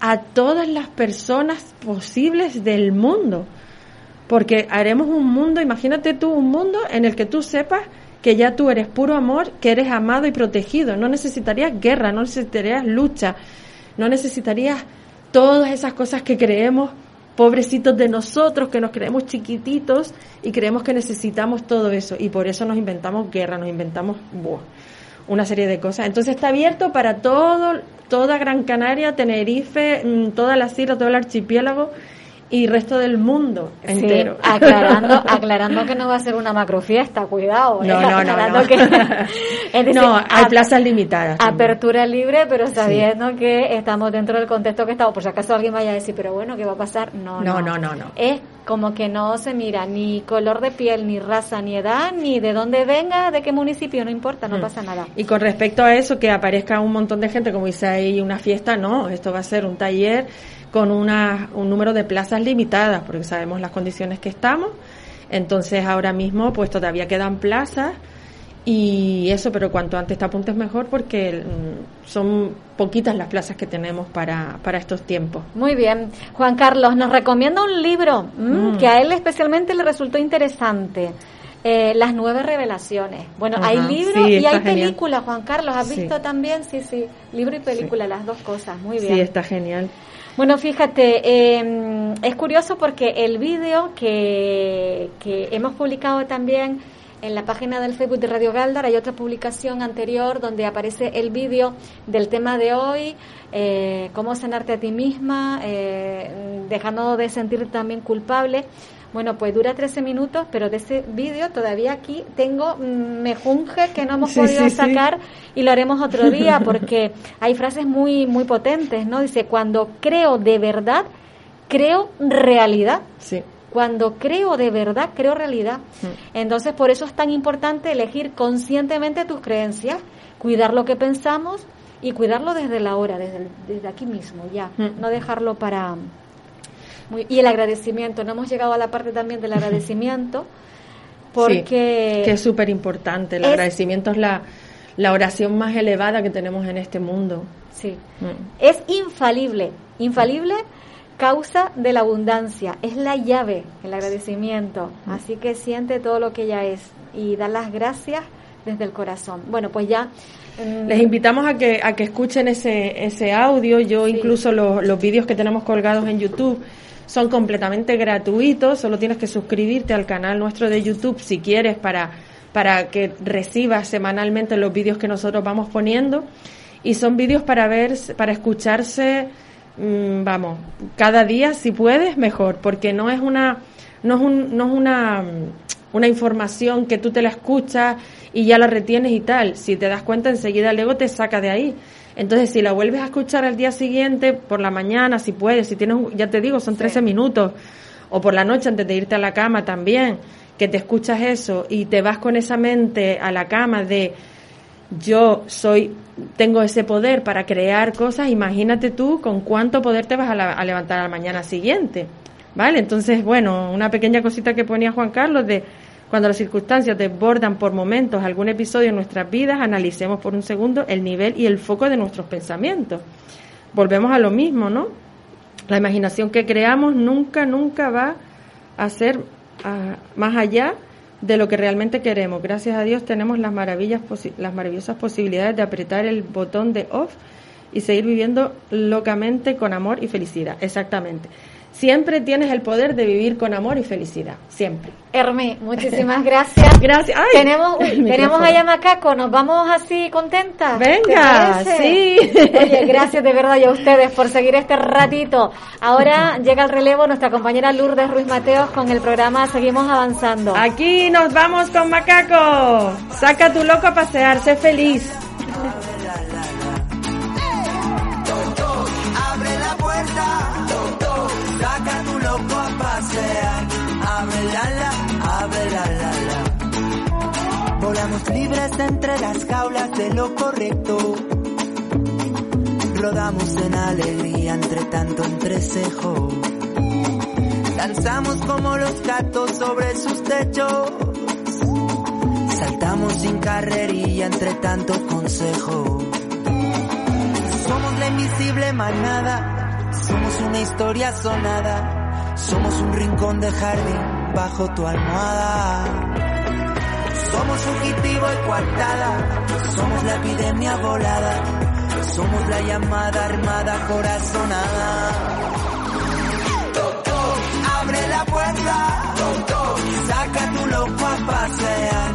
[0.00, 3.46] a todas las personas posibles del mundo.
[4.26, 7.82] Porque haremos un mundo, imagínate tú un mundo en el que tú sepas
[8.24, 10.96] que ya tú eres puro amor, que eres amado y protegido.
[10.96, 13.36] No necesitarías guerra, no necesitarías lucha,
[13.98, 14.82] no necesitarías
[15.30, 16.88] todas esas cosas que creemos,
[17.36, 22.16] pobrecitos de nosotros, que nos creemos chiquititos y creemos que necesitamos todo eso.
[22.18, 24.16] Y por eso nos inventamos guerra, nos inventamos
[25.28, 26.06] una serie de cosas.
[26.06, 31.14] Entonces está abierto para todo, toda Gran Canaria, Tenerife, mm, toda la islas, todo el
[31.14, 31.90] archipiélago
[32.54, 34.38] y resto del mundo entero.
[34.40, 37.82] aclarando, aclarando que no va a ser una macrofiesta, cuidado.
[37.82, 38.34] No, no, no.
[39.92, 41.36] No, hay plazas limitadas.
[41.40, 45.12] Apertura libre, pero sabiendo que estamos dentro del contexto que estamos.
[45.12, 47.12] Por si acaso alguien vaya a decir, pero bueno, ¿qué va a pasar?
[47.12, 47.96] No, no, no, no.
[47.96, 52.12] no, Es como que no se mira ni color de piel, ni raza, ni edad,
[52.12, 54.60] ni de dónde venga, de qué municipio, no importa, no mm.
[54.60, 55.06] pasa nada.
[55.16, 58.38] Y con respecto a eso, que aparezca un montón de gente, como dice ahí, una
[58.38, 60.26] fiesta, no, esto va a ser un taller
[60.70, 64.70] con una, un número de plazas limitadas, porque sabemos las condiciones que estamos.
[65.30, 67.92] Entonces ahora mismo pues todavía quedan plazas
[68.66, 73.66] y eso, pero cuanto antes te apuntes mejor porque mm, son poquitas las plazas que
[73.66, 75.42] tenemos para, para estos tiempos.
[75.54, 76.10] Muy bien.
[76.32, 78.78] Juan Carlos nos recomienda un libro mm, mm.
[78.78, 81.10] que a él especialmente le resultó interesante.
[81.66, 83.24] Eh, las nueve revelaciones.
[83.38, 85.74] Bueno, hay libro y hay película, Juan Carlos.
[85.74, 86.62] ¿Has visto también?
[86.62, 87.06] Sí, sí.
[87.32, 88.78] Libro y película, las dos cosas.
[88.80, 89.14] Muy bien.
[89.14, 89.88] Sí, está genial.
[90.36, 96.80] Bueno, fíjate, em, es curioso porque el vídeo que, que hemos publicado también
[97.24, 101.30] en la página del Facebook de Radio Galdar hay otra publicación anterior donde aparece el
[101.30, 101.72] vídeo
[102.06, 103.16] del tema de hoy,
[103.50, 106.30] eh, cómo sanarte a ti misma, eh,
[106.68, 108.66] dejando de sentirte también culpable.
[109.14, 114.04] Bueno, pues dura 13 minutos, pero de ese vídeo todavía aquí tengo mm, mejunje que
[114.04, 115.18] no hemos podido sacar
[115.54, 119.20] y lo haremos otro día porque hay frases muy muy potentes, ¿no?
[119.20, 121.06] Dice, "Cuando creo de verdad,
[121.68, 123.42] creo realidad." Sí.
[123.74, 125.78] Cuando creo de verdad, creo realidad.
[126.00, 126.36] Mm.
[126.38, 129.98] Entonces, por eso es tan importante elegir conscientemente tus creencias,
[130.38, 131.66] cuidar lo que pensamos
[132.00, 135.00] y cuidarlo desde la hora, desde, desde aquí mismo, ya, mm.
[135.00, 135.96] no dejarlo para
[137.28, 140.46] y el agradecimiento, no hemos llegado a la parte también del agradecimiento,
[141.34, 142.22] porque...
[142.24, 144.42] que es súper importante, el agradecimiento es la,
[144.96, 147.42] la oración más elevada que tenemos en este mundo.
[147.72, 148.60] Sí, mm.
[148.60, 150.54] es infalible, infalible
[151.16, 156.42] causa de la abundancia, es la llave, el agradecimiento, así que siente todo lo que
[156.42, 158.22] ella es y da las gracias
[158.64, 159.42] desde el corazón.
[159.48, 160.08] Bueno, pues ya
[160.58, 163.78] mm, les invitamos a que, a que escuchen ese, ese audio.
[163.80, 166.62] Yo incluso los, los vídeos que tenemos colgados en YouTube
[167.06, 172.10] son completamente gratuitos, solo tienes que suscribirte al canal nuestro de YouTube si quieres para,
[172.52, 176.24] para que recibas semanalmente los vídeos que nosotros vamos poniendo.
[176.82, 179.28] Y son vídeos para ver, para escucharse,
[179.76, 180.58] mm, vamos,
[180.96, 183.58] cada día si puedes, mejor, porque no es una,
[184.02, 187.96] no es, un, no es una, mm, una información que tú te la escuchas
[188.32, 189.56] y ya la retienes y tal.
[189.56, 191.74] Si te das cuenta, enseguida el ego te saca de ahí
[192.16, 195.76] entonces, si la vuelves a escuchar al día siguiente, por la mañana, si puedes, si
[195.76, 197.52] tienes, ya te digo, son 13 minutos,
[198.10, 200.18] o por la noche antes de irte a la cama también,
[200.56, 204.14] que te escuchas eso y te vas con esa mente a la cama de
[204.90, 205.94] yo soy,
[206.36, 210.64] tengo ese poder para crear cosas, imagínate tú con cuánto poder te vas a, a
[210.64, 212.06] levantar a la mañana siguiente.
[212.54, 212.78] ¿Vale?
[212.78, 215.64] Entonces, bueno, una pequeña cosita que ponía Juan Carlos de
[216.08, 220.84] cuando las circunstancias desbordan por momentos algún episodio en nuestras vidas, analicemos por un segundo
[220.86, 223.00] el nivel y el foco de nuestros pensamientos.
[223.72, 224.88] Volvemos a lo mismo, ¿no?
[225.66, 228.14] La imaginación que creamos nunca, nunca va
[228.76, 229.18] a ser
[229.64, 230.74] ah, más allá
[231.26, 232.42] de lo que realmente queremos.
[232.42, 234.02] Gracias a Dios tenemos las, maravillas,
[234.36, 237.14] las maravillosas posibilidades de apretar el botón de off
[237.72, 240.56] y seguir viviendo locamente con amor y felicidad.
[240.60, 241.28] Exactamente.
[241.74, 244.92] Siempre tienes el poder de vivir con amor y felicidad, siempre.
[245.12, 246.80] Hermi, muchísimas gracias.
[246.80, 247.18] Gracias.
[247.32, 250.78] tenemos tenemos a Yamacaco, nos vamos así contentas.
[250.78, 252.18] Venga, sí.
[252.34, 255.52] Oye, gracias de verdad y a ustedes por seguir este ratito.
[255.80, 260.54] Ahora llega el relevo nuestra compañera Lourdes Ruiz Mateos con el programa Seguimos avanzando.
[260.56, 262.92] Aquí nos vamos con Macaco.
[263.10, 265.12] Saca tu loco a pasear, sé feliz.
[269.16, 270.43] Abre la puerta,
[272.48, 273.68] loco a pasear.
[274.06, 274.90] Abre la la,
[275.38, 277.78] abre la la la.
[277.80, 281.14] Volamos libres entre las jaulas de lo correcto.
[282.96, 286.28] Rodamos en alegría entre tanto entrecejo.
[287.76, 290.90] Danzamos como los gatos sobre sus techos.
[292.58, 295.98] Saltamos sin carrerilla entre tanto consejo.
[297.66, 302.03] Somos la invisible manada, somos una historia sonada,
[302.36, 305.84] somos un rincón de jardín bajo tu almohada.
[307.30, 311.42] Somos fugitivo y coartada, somos la epidemia volada,
[312.14, 315.10] somos la llamada armada corazonada.
[317.80, 319.14] Abre la puerta,
[320.08, 322.14] saca tu loco a pasear,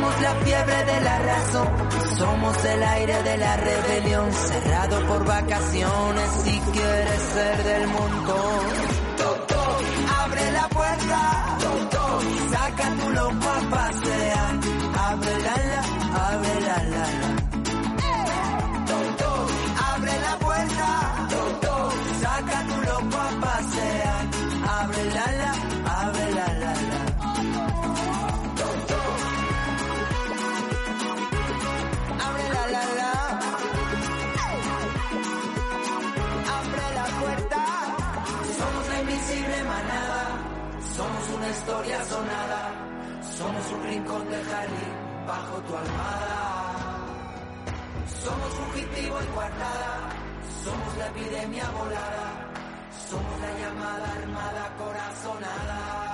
[0.00, 1.68] Somos la fiebre de la razón,
[2.16, 8.64] somos el aire de la rebelión, cerrado por vacaciones si quieres ser del montón.
[10.24, 11.58] Abre la puerta,
[12.50, 14.29] saca tu loco a pasear,
[43.90, 44.94] rincón de jardín
[45.26, 46.40] bajo tu almada.
[48.22, 49.92] Somos fugitivo y guardada.
[50.64, 52.26] Somos la epidemia volada.
[53.08, 56.09] Somos la llamada armada corazonada.